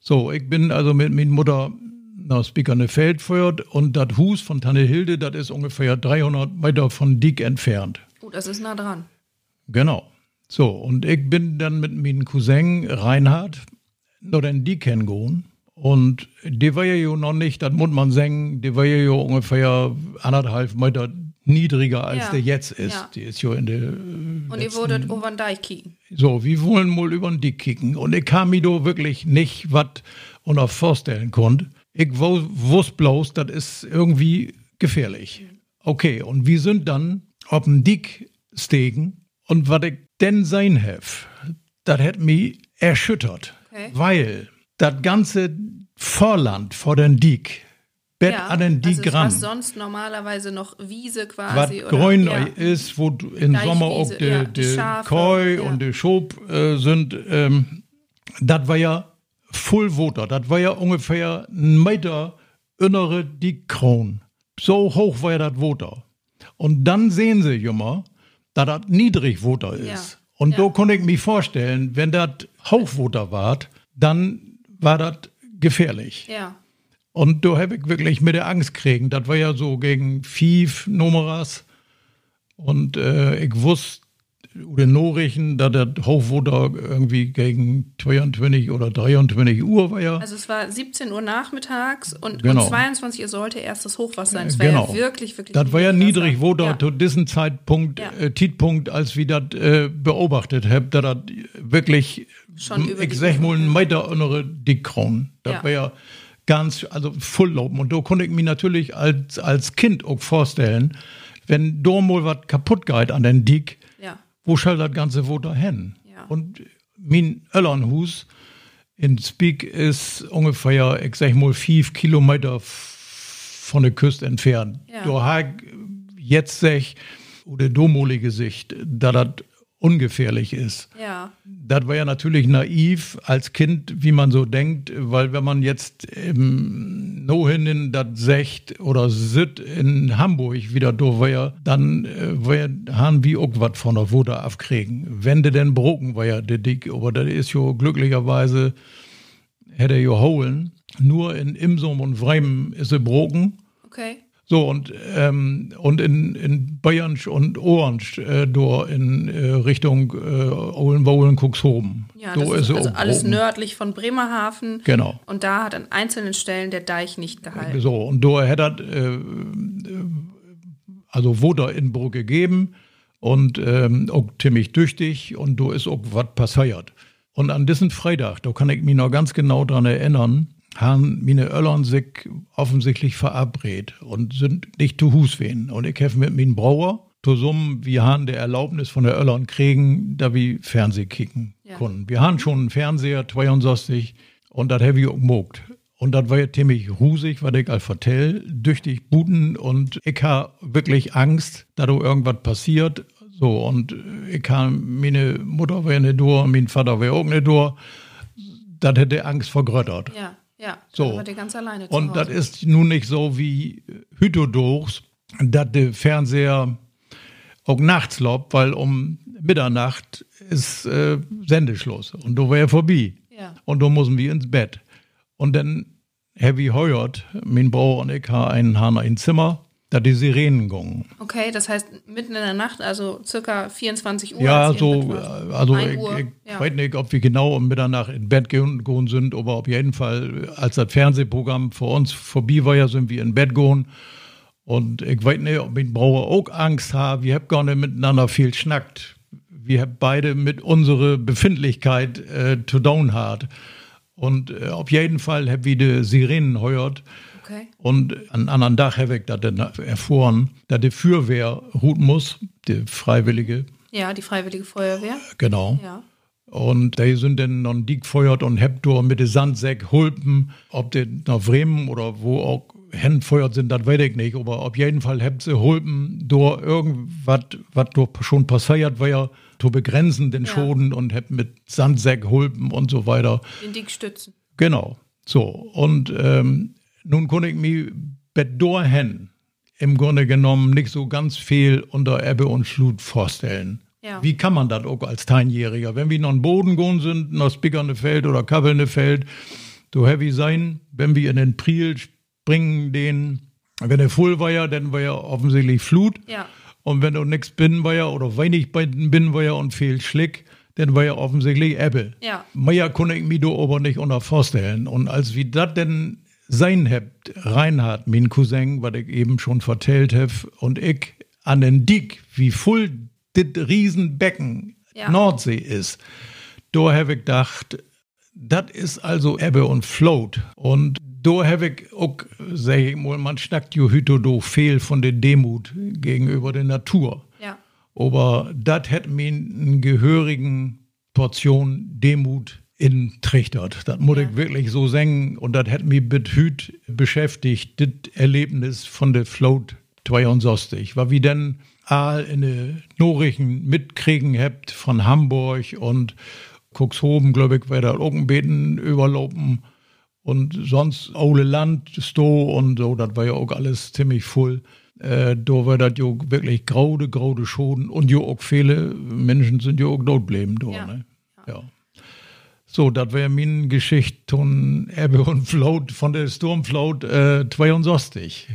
So, 0.00 0.32
ich 0.32 0.48
bin 0.48 0.72
also 0.72 0.94
mit 0.94 1.12
meiner 1.12 1.30
Mutter 1.30 1.70
nach 2.16 2.44
Spiekerne 2.44 2.88
Feld 2.88 3.20
feuert 3.20 3.60
und 3.60 3.94
das 3.94 4.16
Hus 4.16 4.40
von 4.40 4.60
Tanne 4.60 4.80
Hilde, 4.80 5.18
das 5.18 5.34
ist 5.34 5.50
ungefähr 5.50 5.96
300 5.96 6.54
Meter 6.54 6.88
von 6.88 7.20
Dick 7.20 7.40
entfernt. 7.40 8.00
Gut, 8.20 8.34
das 8.34 8.46
ist 8.46 8.60
nah 8.60 8.74
dran. 8.74 9.04
Genau. 9.68 10.10
So, 10.48 10.70
und 10.70 11.04
ich 11.04 11.28
bin 11.28 11.58
dann 11.58 11.80
mit 11.80 11.92
meinem 11.92 12.24
Cousin 12.24 12.86
Reinhard 12.90 13.60
noch 14.22 14.40
den 14.40 14.64
Dick 14.64 14.82
kennengelernt. 14.82 15.44
Und 15.74 16.28
die 16.44 16.74
war 16.74 16.84
ja 16.84 17.16
noch 17.16 17.32
nicht, 17.32 17.62
das 17.62 17.72
muss 17.72 17.90
man 17.90 18.12
sagen, 18.12 18.60
die 18.60 18.76
war 18.76 18.84
ja 18.84 19.10
ungefähr 19.10 19.96
anderthalb 20.20 20.74
Meter 20.74 21.10
niedriger 21.44 22.06
als 22.06 22.24
ja. 22.24 22.30
der 22.30 22.40
jetzt 22.40 22.72
ist. 22.72 22.94
Ja. 22.94 23.10
Die 23.14 23.22
ist 23.22 23.42
ja 23.42 23.54
in 23.54 23.66
der. 23.66 23.82
Äh, 23.82 24.48
und 24.48 24.60
ihr 24.60 24.72
wurdet 24.74 25.04
über 25.04 25.28
den 25.28 25.36
Deich 25.36 25.60
kicken. 25.60 25.96
So, 26.10 26.44
wir 26.44 26.62
wollen 26.62 26.88
mal 26.88 27.12
über 27.12 27.30
den 27.30 27.40
Deich 27.40 27.58
kicken. 27.58 27.96
Und 27.96 28.14
ich 28.14 28.24
kam 28.24 28.50
mir 28.50 28.62
da 28.62 28.84
wirklich 28.84 29.26
nicht 29.26 29.72
was 29.72 29.88
unter 30.44 30.68
vorstellen 30.68 31.30
konnte. 31.30 31.70
Ich 31.94 32.10
wusste 32.18 32.92
bloß, 32.94 33.34
das 33.34 33.50
ist 33.50 33.84
irgendwie 33.84 34.54
gefährlich. 34.78 35.44
Okay, 35.80 36.22
und 36.22 36.46
wir 36.46 36.60
sind 36.60 36.88
dann 36.88 37.22
auf 37.48 37.64
dem 37.64 37.84
Dick 37.84 38.30
stegen 38.54 39.26
und 39.46 39.68
was 39.68 39.82
ich 39.82 39.94
denn 40.20 40.44
sein 40.44 40.76
hef, 40.76 41.26
das 41.84 42.00
hat 42.00 42.18
mich 42.18 42.58
erschüttert. 42.76 43.54
Okay. 43.72 43.90
Weil 43.94 44.48
das 44.76 45.00
ganze 45.00 45.56
Vorland 45.96 46.74
vor 46.74 46.96
den 46.96 47.16
Diek, 47.16 47.62
Bett 48.18 48.34
ja, 48.34 48.48
an 48.48 48.60
den 48.60 48.80
Diek 48.82 48.98
also 48.98 49.10
ran. 49.10 49.26
Was 49.28 49.40
sonst 49.40 49.76
normalerweise 49.76 50.52
noch 50.52 50.76
Wiese 50.78 51.26
quasi. 51.26 51.82
Was 51.82 51.88
grün 51.88 52.26
ja. 52.26 52.44
ist, 52.54 52.98
wo 52.98 53.08
im 53.36 53.56
Sommer 53.56 53.86
auch 53.86 54.10
die, 54.14 54.24
ja, 54.24 54.44
die, 54.44 54.78
Koi 55.06 55.58
und 55.58 55.80
die 55.80 55.94
Schob 55.94 56.38
äh, 56.50 56.76
sind, 56.76 57.16
ähm, 57.28 57.82
das 58.40 58.68
war 58.68 58.76
ja 58.76 59.12
Full 59.50 59.96
Water. 59.96 60.26
Das 60.26 60.48
war 60.50 60.58
ja 60.58 60.70
ungefähr 60.70 61.46
ein 61.50 61.82
Meter 61.82 62.36
innere 62.78 63.24
Diekkron. 63.24 64.20
So 64.60 64.94
hoch 64.94 65.22
war 65.22 65.32
ja 65.32 65.38
das 65.38 65.60
Water. 65.60 66.04
Und 66.56 66.84
dann 66.84 67.10
sehen 67.10 67.42
sie 67.42 67.56
immer, 67.56 68.04
dass 68.54 68.66
das 68.66 68.82
Niedrigwater 68.86 69.74
ist. 69.74 70.18
Und 70.36 70.52
ja. 70.52 70.58
da 70.58 70.68
konnte 70.68 70.94
ich 70.94 71.02
mir 71.02 71.18
vorstellen, 71.18 71.96
wenn 71.96 72.10
das 72.10 72.30
Hochwater 72.70 73.30
war, 73.30 73.58
dann 73.94 74.58
war 74.78 74.98
das 74.98 75.18
gefährlich. 75.60 76.26
Ja. 76.28 76.56
Und 77.12 77.44
da 77.44 77.58
habe 77.58 77.76
ich 77.76 77.88
wirklich 77.88 78.20
mit 78.20 78.34
der 78.34 78.46
Angst 78.46 78.74
kriegen. 78.74 79.10
Das 79.10 79.28
war 79.28 79.36
ja 79.36 79.54
so 79.54 79.78
gegen 79.78 80.24
fief 80.24 80.86
Numeras. 80.86 81.64
Und 82.56 82.96
äh, 82.96 83.36
ich 83.44 83.54
wusste, 83.56 84.01
oder 84.66 84.86
Norrichten, 84.86 85.56
da 85.56 85.68
der 85.70 85.94
Hochwutter 86.04 86.70
irgendwie 86.74 87.32
gegen 87.32 87.94
22 88.02 88.70
oder 88.70 88.90
23 88.90 89.62
Uhr 89.62 89.90
war 89.90 90.00
ja. 90.00 90.18
Also 90.18 90.34
es 90.34 90.48
war 90.48 90.70
17 90.70 91.10
Uhr 91.10 91.22
nachmittags 91.22 92.12
und 92.12 92.42
genau. 92.42 92.64
um 92.64 92.68
22 92.68 93.22
Uhr 93.22 93.28
sollte 93.28 93.60
erst 93.60 93.84
das 93.84 93.98
Hochwasser 93.98 94.32
sein. 94.32 94.48
Es 94.48 94.58
war 94.58 94.66
genau. 94.66 94.88
ja 94.88 94.94
wirklich, 94.94 95.38
wirklich. 95.38 95.54
Das 95.54 95.72
war 95.72 95.80
ja 95.80 95.92
niedrig, 95.92 96.40
wo 96.40 96.54
ja. 96.54 96.78
zu 96.78 96.90
diesem 96.90 97.26
Zeitpunkt, 97.26 98.00
ja. 98.00 98.10
äh, 98.18 98.90
als 98.90 99.16
wir 99.16 99.26
das 99.26 99.42
äh, 99.54 99.88
beobachtet 99.88 100.68
haben, 100.68 100.90
da 100.90 101.00
das 101.00 101.16
wirklich, 101.58 102.26
Schon 102.56 102.86
über 102.88 103.02
ich 103.02 103.18
sag 103.18 103.40
mal, 103.40 103.56
einen 103.56 103.72
Meter 103.72 104.10
innere 104.12 104.44
Dickkron. 104.44 105.30
Das 105.42 105.54
ja. 105.54 105.64
war 105.64 105.70
ja 105.70 105.92
ganz, 106.46 106.86
also 106.90 107.12
Fulllopen. 107.18 107.80
Und 107.80 107.92
da 107.92 108.00
konnte 108.02 108.24
ich 108.24 108.30
mir 108.30 108.44
natürlich 108.44 108.94
als, 108.94 109.38
als 109.38 109.74
Kind 109.76 110.04
auch 110.04 110.20
vorstellen, 110.20 110.96
wenn 111.46 111.82
da 111.82 112.00
mal 112.00 112.24
was 112.24 112.46
kaputt 112.46 112.86
geht 112.86 113.10
an 113.10 113.22
den 113.22 113.44
Dick, 113.44 113.78
wo 114.44 114.56
soll 114.56 114.76
das 114.76 114.92
Ganze 114.92 115.28
wo 115.28 115.38
dahin? 115.38 115.94
Ja. 116.04 116.24
Und 116.26 116.62
mein 116.98 117.42
Öllernhus 117.54 118.26
in 118.96 119.18
Speak 119.18 119.64
ist 119.64 120.22
ungefähr, 120.22 121.00
ich 121.04 121.16
sag 121.16 121.34
mal, 121.34 121.52
fünf 121.52 121.92
Kilometer 121.92 122.60
von 122.60 123.82
der 123.82 123.92
Küste 123.92 124.26
entfernt. 124.26 124.80
Ja. 124.86 125.04
Da 125.04 125.22
habe 125.22 125.54
jetzt 126.16 126.60
sech, 126.60 126.94
oder 127.44 127.68
domolige 127.68 128.30
Sicht, 128.30 128.76
da 128.84 129.12
das 129.12 129.44
ungefährlich 129.82 130.52
ist. 130.52 130.88
Ja. 131.00 131.32
Das 131.44 131.88
war 131.88 131.96
ja 131.96 132.04
natürlich 132.04 132.46
naiv 132.46 133.18
als 133.24 133.52
Kind, 133.52 133.92
wie 133.96 134.12
man 134.12 134.30
so 134.30 134.44
denkt, 134.44 134.92
weil 134.96 135.32
wenn 135.32 135.42
man 135.42 135.62
jetzt 135.62 136.04
im 136.04 137.26
Nohinnen 137.26 137.90
das 137.90 138.06
Secht 138.14 138.78
oder 138.78 139.10
Sitt 139.10 139.58
in 139.58 140.16
Hamburg 140.18 140.72
wieder 140.72 140.92
da 140.92 141.04
war, 141.04 141.54
dann 141.64 142.04
äh, 142.04 142.92
haben 142.92 143.24
wir 143.24 143.40
auch 143.40 143.50
was 143.54 143.76
von 143.76 143.96
der 143.96 144.12
Wutter 144.12 144.46
aufkriegen. 144.46 145.06
Wenn 145.08 145.42
der 145.42 145.50
denn 145.50 145.74
broken 145.74 146.14
war 146.14 146.26
ja 146.26 146.40
der 146.40 146.58
Dick, 146.58 146.88
aber 146.88 147.10
das 147.10 147.26
ist 147.26 147.52
ja 147.52 147.72
glücklicherweise, 147.72 148.74
hätte 149.72 149.94
er 149.94 150.00
ja 150.00 150.20
holen. 150.20 150.70
Nur 151.00 151.34
in 151.34 151.56
Imsum 151.56 152.00
und 152.00 152.16
Vremen 152.16 152.72
ist 152.72 152.92
er 152.92 153.00
broken. 153.00 153.58
Okay. 153.84 154.18
So, 154.52 154.68
und, 154.68 154.92
ähm, 155.16 155.72
und 155.78 155.98
in, 155.98 156.34
in 156.34 156.78
Bayern 156.82 157.18
und 157.24 157.56
Orange, 157.56 158.18
äh, 158.18 158.46
da 158.46 158.84
in 158.84 159.28
äh, 159.28 159.52
Richtung 159.52 160.12
äh, 160.12 160.50
Ohlenbaulen, 160.50 161.36
Cuxhoben. 161.36 162.04
Ja, 162.18 162.34
das 162.34 162.50
ist, 162.50 162.68
ist 162.68 162.76
also 162.76 162.90
alles 162.90 163.20
oben. 163.20 163.30
nördlich 163.30 163.76
von 163.76 163.94
Bremerhaven. 163.94 164.82
Genau. 164.84 165.18
Und 165.24 165.42
da 165.42 165.64
hat 165.64 165.74
an 165.74 165.86
einzelnen 165.88 166.34
Stellen 166.34 166.70
der 166.70 166.82
Deich 166.82 167.16
nicht 167.16 167.42
gehalten. 167.42 167.80
So, 167.80 167.96
und 167.96 168.22
da 168.22 168.42
hätte 168.42 168.76
äh, 168.92 169.88
also 171.08 171.40
wurde 171.40 171.70
in 171.70 171.90
Brücke 171.90 172.18
gegeben 172.18 172.74
und 173.20 173.56
ähm, 173.56 174.10
auch 174.12 174.26
ziemlich 174.38 174.72
tüchtig 174.72 175.34
und 175.34 175.58
da 175.60 175.72
ist 175.72 175.88
auch 175.88 176.00
was 176.10 176.26
passiert. 176.34 176.92
Und 177.32 177.48
an 177.48 177.64
diesem 177.64 177.90
Freitag, 177.90 178.42
da 178.42 178.52
kann 178.52 178.68
ich 178.68 178.82
mich 178.82 178.96
noch 178.96 179.08
ganz 179.08 179.32
genau 179.32 179.64
dran 179.64 179.86
erinnern, 179.86 180.48
haben 180.76 181.24
meine 181.24 181.50
Öllern 181.50 181.84
sich 181.84 182.28
offensichtlich 182.54 183.16
verabredet 183.16 184.00
und 184.02 184.32
sind 184.32 184.78
nicht 184.78 184.98
zu 184.98 185.12
Hus 185.12 185.40
wehen. 185.40 185.70
Und 185.70 185.86
ich 185.86 186.00
habe 186.02 186.16
mit 186.16 186.34
meinem 186.34 186.54
Brauer 186.54 187.10
zusammen, 187.22 187.84
wir 187.84 188.02
haben 188.02 188.26
die 188.26 188.34
Erlaubnis 188.34 188.88
von 188.88 189.04
der 189.04 189.18
Öllern 189.18 189.46
kriegen, 189.46 190.16
da 190.16 190.34
wir 190.34 190.58
Fernseh 190.60 191.06
kicken 191.06 191.54
ja. 191.64 191.76
konnten. 191.76 192.08
Wir 192.08 192.20
haben 192.20 192.38
schon 192.38 192.58
einen 192.58 192.70
Fernseher, 192.70 193.28
62, 193.28 194.14
und 194.50 194.70
das 194.70 194.82
habe 194.82 195.00
ich 195.00 195.06
auch 195.06 195.14
gemogt. 195.14 195.62
Und 195.98 196.12
das 196.12 196.28
war 196.28 196.38
ja 196.38 196.50
ziemlich 196.50 196.90
rusig, 196.98 197.44
was 197.44 197.54
ich 197.54 197.70
als 197.70 197.84
vertell, 197.84 198.42
düchtig 198.46 199.08
buten 199.08 199.56
und 199.56 200.00
ich 200.02 200.20
habe 200.22 200.52
wirklich 200.60 201.14
Angst, 201.14 201.66
dass 201.76 201.86
da 201.86 201.92
irgendwas 201.92 202.42
passiert. 202.42 203.04
So, 203.30 203.64
und 203.64 203.94
ich 204.28 204.42
kam, 204.42 205.00
meine 205.00 205.38
Mutter 205.38 205.84
war 205.84 206.00
nicht 206.00 206.20
da, 206.20 206.44
mein 206.46 206.66
Vater 206.66 207.00
war 207.00 207.12
auch 207.12 207.24
nicht 207.24 207.46
da. 207.46 207.76
Das 208.80 208.98
hätte 208.98 209.24
Angst 209.24 209.50
vergröttert. 209.50 210.10
Ja, 210.16 210.36
ja. 210.62 210.78
So. 210.92 211.16
War 211.16 211.24
ganz 211.24 211.56
alleine 211.56 211.88
und 211.88 212.14
das 212.14 212.28
ist 212.28 212.64
nun 212.66 212.88
nicht 212.88 213.06
so 213.06 213.36
wie 213.36 213.82
Hütodorfs, 214.18 215.02
dass 215.40 215.72
der 215.72 215.92
Fernseher 215.92 216.78
auch 217.64 217.80
nachts 217.80 218.20
lobt, 218.20 218.54
weil 218.54 218.72
um 218.72 219.18
Mitternacht 219.40 220.24
ist 220.50 220.86
äh, 220.86 221.18
Sendeschluss 221.46 222.14
und 222.14 222.38
war 222.38 222.56
er 222.56 222.68
vorbei. 222.68 223.14
Ja. 223.30 223.54
Und 223.64 223.82
da 223.82 223.88
müssen 223.88 224.16
wir 224.18 224.30
ins 224.30 224.50
Bett. 224.50 224.80
Und 225.36 225.56
dann 225.56 225.86
ich 226.34 226.72
heuert, 226.72 227.26
mein 227.44 227.70
Bruder 227.70 228.02
und 228.02 228.10
ich 228.10 228.28
haben 228.28 228.50
einen 228.50 228.80
Hahn 228.80 228.98
ein 228.98 229.16
Zimmer, 229.16 229.64
da 229.92 230.00
die 230.00 230.14
Sirenen 230.14 230.70
gingen. 230.70 231.04
Okay, 231.18 231.50
das 231.52 231.68
heißt 231.68 231.86
mitten 232.06 232.34
in 232.34 232.42
der 232.42 232.54
Nacht, 232.54 232.80
also 232.80 233.20
circa 233.24 233.68
24 233.68 234.36
Uhr. 234.36 234.40
Ja, 234.40 234.72
so, 234.72 235.12
also 235.52 235.76
ich, 235.76 235.98
ich 235.98 236.26
ja. 236.46 236.58
weiß 236.58 236.72
nicht, 236.72 236.94
ob 236.94 237.12
wir 237.12 237.20
genau 237.20 237.54
um 237.54 237.68
Mitternacht 237.68 238.10
ins 238.10 238.28
Bett 238.28 238.48
gehen 238.48 239.06
sind, 239.06 239.34
aber 239.34 239.52
auf 239.52 239.68
jeden 239.68 239.92
Fall, 239.92 240.48
als 240.56 240.76
das 240.76 240.90
Fernsehprogramm 240.90 241.72
für 241.72 241.84
uns 241.84 242.10
vorbei 242.10 242.64
war, 242.64 242.74
ja, 242.74 242.88
sind 242.88 243.10
wir 243.10 243.20
in 243.20 243.34
Bett 243.34 243.54
gehen. 243.54 243.86
Und 244.64 245.02
ich 245.02 245.22
weiß 245.22 245.40
nicht, 245.40 245.58
ob 245.58 245.74
mein 245.74 245.92
Bruder 245.92 246.26
auch 246.26 246.48
Angst 246.50 246.94
hat. 246.94 247.22
Wir 247.22 247.34
haben 247.34 247.48
gar 247.48 247.62
nicht 247.62 247.76
miteinander 247.76 248.28
viel 248.28 248.54
schnackt. 248.54 249.16
Wir 249.50 249.82
haben 249.82 249.96
beide 250.00 250.34
mit 250.34 250.62
unserer 250.62 251.18
Befindlichkeit 251.18 252.18
äh, 252.18 252.56
zu 252.66 252.78
down 252.78 253.12
hat. 253.12 253.46
Und 254.14 254.50
äh, 254.50 254.68
auf 254.68 254.90
jeden 254.90 255.18
Fall 255.18 255.50
habe 255.50 255.68
ich 255.68 255.76
die 255.76 256.02
Sirenen 256.02 256.54
gehört. 256.54 257.02
Okay. 257.52 257.68
Und 257.78 258.32
an 258.32 258.48
anderen 258.48 258.76
Tag 258.76 258.96
habe 258.96 259.16
ich 259.16 259.24
das 259.26 259.40
dann 259.40 259.58
erfahren, 259.58 260.50
dass 260.68 260.80
die 260.80 260.90
Feuerwehr 260.90 261.62
ruhen 261.74 262.02
muss, 262.02 262.38
die 262.66 262.84
Freiwillige. 262.86 263.66
Ja, 263.90 264.14
die 264.14 264.22
Freiwillige 264.22 264.64
Feuerwehr. 264.64 265.16
Genau. 265.38 265.78
Ja. 265.82 266.02
Und 266.46 266.98
die 266.98 267.16
sind 267.16 267.40
dann 267.40 267.62
noch 267.62 267.74
dick 267.74 268.02
gefeuert 268.02 268.42
und 268.42 268.60
hab 268.60 268.82
dort 268.82 269.06
mit 269.06 269.20
dem 269.20 269.26
Sandsäck 269.26 269.90
hulpen, 269.90 270.50
ob 270.70 270.90
die 270.90 271.06
nach 271.26 271.40
Bremen 271.40 271.88
oder 271.88 272.20
wo 272.20 272.40
auch 272.40 272.68
hinfeuert 272.90 273.54
sind, 273.54 273.70
das 273.70 273.86
weiß 273.86 274.00
ich 274.00 274.16
nicht. 274.16 274.36
Aber 274.36 274.60
auf 274.60 274.76
jeden 274.76 275.00
Fall 275.00 275.22
habt 275.22 275.42
sie 275.42 275.58
hulpen, 275.58 276.20
durch 276.24 276.60
irgendwas, 276.62 277.46
was 277.72 277.86
schon 278.20 278.46
passiert 278.46 279.00
war, 279.00 279.30
zu 279.58 279.70
begrenzen 279.70 280.30
den 280.30 280.44
ja. 280.44 280.52
Schoden 280.52 280.92
und 280.92 281.14
hab 281.14 281.30
mit 281.30 281.56
Sandsäck 281.66 282.24
hulpen 282.26 282.70
und 282.70 282.90
so 282.90 283.06
weiter. 283.06 283.40
Den 283.64 283.72
Dick 283.72 283.90
stützen. 283.90 284.34
Genau. 284.56 284.98
So. 285.26 285.44
Und 285.44 286.12
ähm, 286.16 286.74
nun 287.04 287.28
konnte 287.28 287.48
ich 287.48 287.56
mir 287.56 287.92
bedor 288.34 288.84
hin 288.84 289.30
im 289.78 289.96
Grunde 289.98 290.26
genommen 290.26 290.70
nicht 290.70 290.90
so 290.90 291.06
ganz 291.08 291.36
viel 291.36 291.80
unter 291.80 292.24
Ebbe 292.24 292.46
und 292.46 292.64
Flut 292.64 293.02
vorstellen. 293.02 293.80
Ja. 294.00 294.22
Wie 294.22 294.36
kann 294.36 294.52
man 294.52 294.68
das 294.68 294.84
auch 294.84 295.02
als 295.02 295.26
Teinjähriger? 295.26 295.94
Wenn 295.94 296.10
wir 296.10 296.18
noch 296.18 296.30
in 296.30 296.42
Boden 296.42 296.76
gehen 296.76 297.00
sind, 297.00 297.32
nach 297.32 297.50
Spickerne 297.50 297.94
Feld 297.94 298.26
oder 298.26 298.42
Kabbelne 298.42 298.86
Feld, 298.86 299.26
so 299.94 300.06
heavy 300.06 300.32
sein, 300.32 300.80
wenn 300.92 301.14
wir 301.14 301.30
in 301.30 301.36
den 301.36 301.56
Priel 301.56 301.96
springen, 301.98 302.92
den, 302.92 303.40
wenn 303.80 304.00
er 304.00 304.08
voll 304.08 304.38
war 304.38 304.50
ja, 304.50 304.66
dann 304.66 304.92
war 304.92 305.00
ja 305.00 305.14
offensichtlich 305.14 305.82
Flut. 305.82 306.16
Ja. 306.26 306.46
Und 306.82 307.02
wenn 307.02 307.14
du 307.14 307.24
nichts 307.24 307.50
bin 307.50 307.84
war 307.84 307.94
ja, 307.94 308.06
oder 308.06 308.36
wenig 308.36 308.72
bin 308.72 309.34
war 309.34 309.42
ja 309.42 309.52
und 309.52 309.72
viel 309.72 310.00
Schlick, 310.00 310.44
dann 310.76 310.94
war 310.94 311.04
ja 311.04 311.14
offensichtlich 311.14 311.78
Ebbe. 311.78 312.12
Ja. 312.22 312.44
Mehr 312.54 312.88
konnte 312.90 313.14
ich 313.14 313.24
mir 313.24 313.38
da 313.38 313.48
aber 313.48 313.78
nicht 313.78 313.98
unter 313.98 314.20
vorstellen. 314.20 314.88
Und 314.88 315.08
als 315.08 315.34
wie 315.34 315.50
das 315.50 315.74
denn 315.74 316.21
sein 316.52 316.90
habt, 316.90 317.32
Reinhard, 317.34 318.06
mein 318.06 318.28
Cousin, 318.28 318.82
was 318.82 318.94
ich 318.94 319.08
eben 319.08 319.38
schon 319.38 319.62
vertellt 319.62 320.14
habe, 320.14 320.32
und 320.58 320.78
ich 320.78 321.14
an 321.44 321.62
den 321.62 321.86
Dick, 321.86 322.22
wie 322.34 322.50
voll 322.50 322.90
das 323.32 323.46
Riesenbecken 323.56 324.76
ja. 324.94 325.10
Nordsee 325.10 325.56
ist, 325.56 325.98
da 326.72 326.92
habe 326.92 327.14
ich 327.14 327.18
gedacht, 327.20 327.82
das 328.34 328.70
ist 328.72 328.98
also 328.98 329.38
Ebbe 329.38 329.64
und 329.64 329.86
Float. 329.86 330.40
Und 330.56 330.98
da 331.22 331.46
habe 331.46 331.68
ich 331.68 331.92
auch, 331.94 332.18
sag 332.52 332.78
ich 332.78 332.96
mal, 332.96 333.16
man 333.16 333.38
schnackt 333.38 333.74
jo 333.74 333.90
hüto 333.90 334.18
do 334.18 334.40
fehl 334.40 334.78
von 334.78 335.00
der 335.00 335.12
Demut 335.12 335.72
gegenüber 335.74 336.52
der 336.52 336.64
Natur. 336.64 337.26
Ja. 337.40 337.58
Aber 337.94 338.52
das 338.54 338.90
hätte 338.90 339.08
mir 339.08 339.28
einen 339.28 339.80
gehörigen 339.80 340.90
Portion 341.14 341.88
Demut 341.92 342.61
in 342.82 343.12
Trichtert. 343.20 343.86
Das 343.86 344.00
muss 344.00 344.18
ja. 344.18 344.24
ich 344.24 344.36
wirklich 344.36 344.72
so 344.72 344.88
sagen. 344.88 345.38
Und 345.38 345.52
das 345.52 345.68
hat 345.68 345.84
mich 345.84 346.02
mit 346.02 346.30
Hüt 346.30 346.80
beschäftigt, 346.88 347.80
das 347.80 348.12
Erlebnis 348.14 348.84
von 348.84 349.12
der 349.12 349.24
Float 349.24 349.76
62. 350.04 350.96
War 350.96 351.08
wie 351.08 351.20
denn 351.20 351.60
all 351.84 352.24
in 352.24 352.40
den 352.40 352.82
Nachrichten 352.98 353.66
mitkriegen 353.66 354.36
habt 354.36 354.72
von 354.72 355.04
Hamburg 355.04 355.76
und 355.78 356.16
Cuxhoven, 356.76 357.32
glaube 357.32 357.58
ich, 357.58 357.70
war 357.70 357.80
da 357.82 357.94
Augenbeten 357.94 358.78
überlaufen 358.78 359.62
und 360.24 360.58
sonst 360.64 361.14
Ole 361.14 361.44
Land, 361.44 361.90
Sto 361.98 362.56
und 362.56 362.78
so, 362.78 362.96
das 362.96 363.14
war 363.14 363.26
ja 363.26 363.32
auch 363.32 363.52
alles 363.52 363.92
ziemlich 363.92 364.24
voll. 364.24 364.62
Äh, 364.98 365.36
da 365.36 365.66
war 365.66 365.78
das 365.78 365.92
ja 365.98 366.06
wirklich 366.26 366.66
graude, 366.66 367.08
graude 367.08 367.46
Schoden 367.46 367.90
und 367.90 368.10
ja 368.10 368.18
auch 368.18 368.40
viele 368.40 368.94
Menschen 368.94 369.60
sind 369.60 369.78
ja 369.78 369.86
auch 369.86 370.02
dort 370.02 370.26
geblieben. 370.26 370.56
Ja. 370.62 370.86
Ne? 370.86 371.04
ja. 371.46 371.62
So, 372.74 372.88
das 372.90 373.12
wäre 373.12 373.28
meine 373.28 373.68
Geschichte 373.68 374.22
von 374.30 374.90
Ebbe 374.96 375.22
und 375.22 375.46
Float 375.46 375.92
von 375.92 376.14
der 376.14 376.26
Sturmflaut 376.28 377.04
äh, 377.04 377.44
62 377.48 378.48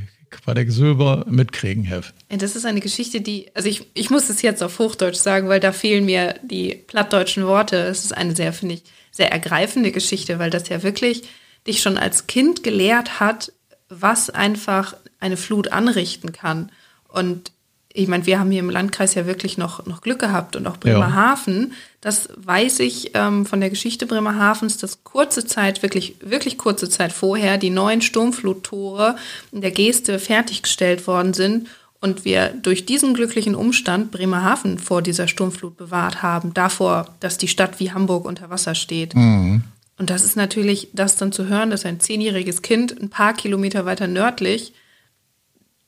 weil 0.45 0.57
ich 0.59 0.71
Silber 0.71 1.25
mitkriegen 1.29 1.89
habe. 1.89 2.05
Das 2.29 2.55
ist 2.55 2.65
eine 2.65 2.79
Geschichte, 2.79 3.21
die, 3.21 3.47
also 3.53 3.69
ich, 3.69 3.85
ich 3.93 4.09
muss 4.09 4.29
es 4.29 4.41
jetzt 4.41 4.63
auf 4.63 4.79
Hochdeutsch 4.79 5.17
sagen, 5.17 5.47
weil 5.49 5.59
da 5.59 5.71
fehlen 5.71 6.05
mir 6.05 6.35
die 6.43 6.75
plattdeutschen 6.75 7.45
Worte. 7.45 7.77
Es 7.77 8.03
ist 8.03 8.11
eine 8.15 8.35
sehr, 8.35 8.53
finde 8.53 8.75
ich, 8.75 8.83
sehr 9.11 9.31
ergreifende 9.31 9.91
Geschichte, 9.91 10.39
weil 10.39 10.49
das 10.49 10.69
ja 10.69 10.83
wirklich 10.83 11.23
dich 11.65 11.81
schon 11.81 11.97
als 11.97 12.27
Kind 12.27 12.63
gelehrt 12.63 13.19
hat, 13.19 13.51
was 13.89 14.29
einfach 14.29 14.95
eine 15.19 15.37
Flut 15.37 15.69
anrichten 15.69 16.31
kann. 16.31 16.71
Und 17.07 17.51
ich 17.97 18.07
meine, 18.07 18.27
wir 18.27 18.39
haben 18.39 18.51
hier 18.51 18.59
im 18.59 18.69
Landkreis 18.69 19.15
ja 19.15 19.25
wirklich 19.25 19.57
noch, 19.57 19.85
noch 19.87 20.01
Glück 20.01 20.19
gehabt 20.19 20.55
und 20.55 20.67
auch 20.67 20.77
Bremerhaven. 20.77 21.69
Ja. 21.69 21.75
Das 22.01 22.29
weiß 22.35 22.79
ich 22.81 23.11
ähm, 23.15 23.45
von 23.45 23.59
der 23.59 23.71
Geschichte 23.71 24.05
Bremerhavens, 24.05 24.77
dass 24.77 25.03
kurze 25.03 25.45
Zeit, 25.45 25.81
wirklich, 25.81 26.15
wirklich 26.21 26.59
kurze 26.59 26.89
Zeit 26.89 27.11
vorher 27.11 27.57
die 27.57 27.71
neuen 27.71 28.03
Sturmfluttore 28.03 29.15
in 29.51 29.61
der 29.61 29.71
Geste 29.71 30.19
fertiggestellt 30.19 31.07
worden 31.07 31.33
sind 31.33 31.69
und 31.99 32.23
wir 32.23 32.49
durch 32.61 32.85
diesen 32.85 33.15
glücklichen 33.15 33.55
Umstand 33.55 34.11
Bremerhaven 34.11 34.77
vor 34.77 35.01
dieser 35.01 35.27
Sturmflut 35.27 35.75
bewahrt 35.75 36.21
haben, 36.21 36.53
davor, 36.53 37.15
dass 37.19 37.39
die 37.39 37.47
Stadt 37.47 37.79
wie 37.79 37.91
Hamburg 37.91 38.25
unter 38.25 38.51
Wasser 38.51 38.75
steht. 38.75 39.15
Mhm. 39.15 39.63
Und 39.97 40.11
das 40.11 40.23
ist 40.23 40.35
natürlich, 40.35 40.89
das 40.93 41.15
dann 41.15 41.31
zu 41.31 41.47
hören, 41.47 41.71
dass 41.71 41.83
ein 41.83 41.99
zehnjähriges 41.99 42.61
Kind 42.61 42.95
ein 43.01 43.09
paar 43.09 43.33
Kilometer 43.33 43.85
weiter 43.85 44.05
nördlich 44.05 44.73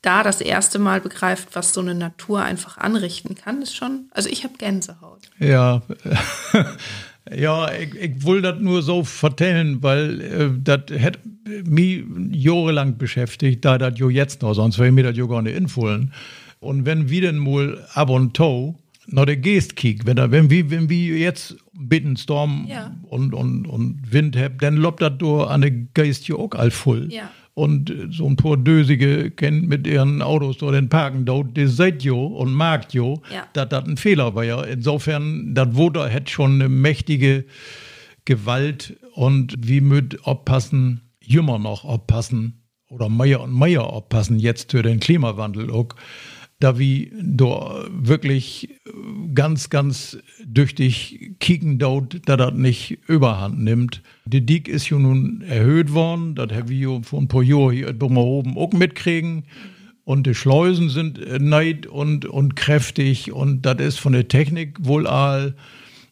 da 0.02 0.24
das 0.24 0.42
erste 0.42 0.80
Mal 0.80 1.02
begreift, 1.02 1.50
was 1.54 1.74
so 1.74 1.82
eine 1.82 1.96
Natur 1.96 2.42
einfach 2.42 2.78
anrichten 2.78 3.36
kann, 3.36 3.62
ist 3.62 3.76
schon, 3.76 4.06
also 4.12 4.30
ich 4.30 4.44
habe 4.44 4.54
Gänsehaut. 4.58 5.30
Ja, 5.40 5.82
ja, 7.36 7.72
ich, 7.74 7.96
ich 7.96 8.26
will 8.26 8.42
das 8.42 8.60
nur 8.60 8.82
so 8.82 9.04
vertellen, 9.04 9.84
weil 9.84 10.22
äh, 10.22 10.50
das 10.64 10.82
hätte 10.90 11.20
mich 11.66 12.04
jahrelang 12.32 12.98
beschäftigt, 12.98 13.66
da 13.66 13.78
das 13.78 13.94
jetzt 14.00 14.42
noch, 14.42 14.54
sonst 14.54 14.80
wäre 14.80 14.92
mir 14.92 15.04
das 15.04 15.18
jo 15.18 15.28
gar 15.28 15.42
nicht 15.42 15.56
infohlen. 15.56 16.14
Und 16.60 16.86
wenn 16.86 17.10
wir 17.10 17.22
denn 17.22 17.38
mal 17.38 17.86
ab 17.94 18.10
und 18.10 18.34
to 18.34 18.78
noch 19.08 19.26
der 19.26 19.38
Geest 19.38 19.76
kick, 19.76 20.06
wenn, 20.06 20.18
wenn, 20.32 20.50
wir, 20.50 20.70
wenn 20.70 20.90
wir 20.90 21.18
jetzt 21.18 21.56
bitten 21.80 22.18
Storm 22.18 22.66
ja. 22.68 22.96
und, 23.04 23.34
und, 23.34 23.66
und 23.66 24.12
Wind 24.12 24.38
habt, 24.38 24.62
dann 24.62 24.76
lobt 24.76 25.02
das 25.02 25.14
an 25.48 25.62
der 25.62 25.72
Geist 25.72 26.28
jo 26.28 26.38
auch 26.38 26.56
all 26.56 26.72
voll. 26.72 27.08
Ja 27.12 27.30
und 27.60 27.94
so 28.12 28.26
ein 28.26 28.38
paar 28.38 28.56
Dösige 28.56 29.32
kennen 29.32 29.68
mit 29.68 29.86
ihren 29.86 30.22
Autos 30.22 30.60
dort 30.60 30.76
den 30.76 30.88
Parken 30.88 31.26
dort, 31.26 31.58
die 31.58 31.68
seid 31.68 32.04
jo 32.04 32.26
und 32.26 32.54
mag 32.54 32.94
jo, 32.94 33.22
ja. 33.34 33.48
dass 33.52 33.68
das 33.68 33.86
ein 33.86 33.98
Fehler 33.98 34.34
war 34.34 34.46
ja. 34.46 34.62
Insofern, 34.64 35.54
das 35.54 35.76
Wunder 35.76 36.08
hätte 36.08 36.32
schon 36.32 36.54
eine 36.54 36.70
mächtige 36.70 37.44
Gewalt 38.24 38.98
und 39.14 39.56
wie 39.60 39.82
mit 39.82 40.24
aufpassen, 40.26 41.02
jümmer 41.20 41.60
noch 41.60 41.84
aufpassen 41.84 42.64
oder 42.88 43.10
Meier 43.10 43.42
und 43.42 43.52
Meier 43.52 43.88
aufpassen 43.88 44.40
jetzt 44.40 44.72
für 44.72 44.82
den 44.82 45.02
Klimawandel 45.02 45.70
auch, 45.70 45.90
da 46.60 46.78
wie 46.78 47.12
da 47.22 47.86
wirklich 47.90 48.80
ganz, 49.34 49.70
ganz 49.70 50.18
düchtig 50.44 51.36
kicken 51.40 51.80
dort, 51.80 52.28
dass 52.28 52.38
das 52.38 52.54
nicht 52.54 53.00
überhand 53.08 53.60
nimmt. 53.60 54.02
Die 54.26 54.46
Dick 54.46 54.68
ist 54.68 54.90
ja 54.90 55.00
nun 55.00 55.42
erhöht 55.42 55.94
worden, 55.94 56.36
das 56.36 56.52
haben 56.52 56.70
wir 56.70 57.02
paar 57.28 57.44
Jahren 57.44 57.72
hier 57.72 58.02
oben 58.02 58.58
auch 58.58 58.74
mitkriegen. 58.74 59.46
Und 60.04 60.26
die 60.26 60.34
Schleusen 60.34 60.90
sind 60.90 61.20
äh, 61.20 61.38
neid 61.38 61.86
und, 61.86 62.26
und 62.26 62.56
kräftig 62.56 63.32
und 63.32 63.62
das 63.62 63.80
ist 63.80 64.00
von 64.00 64.14
der 64.14 64.28
Technik 64.28 64.78
wohl 64.82 65.06
all 65.06 65.56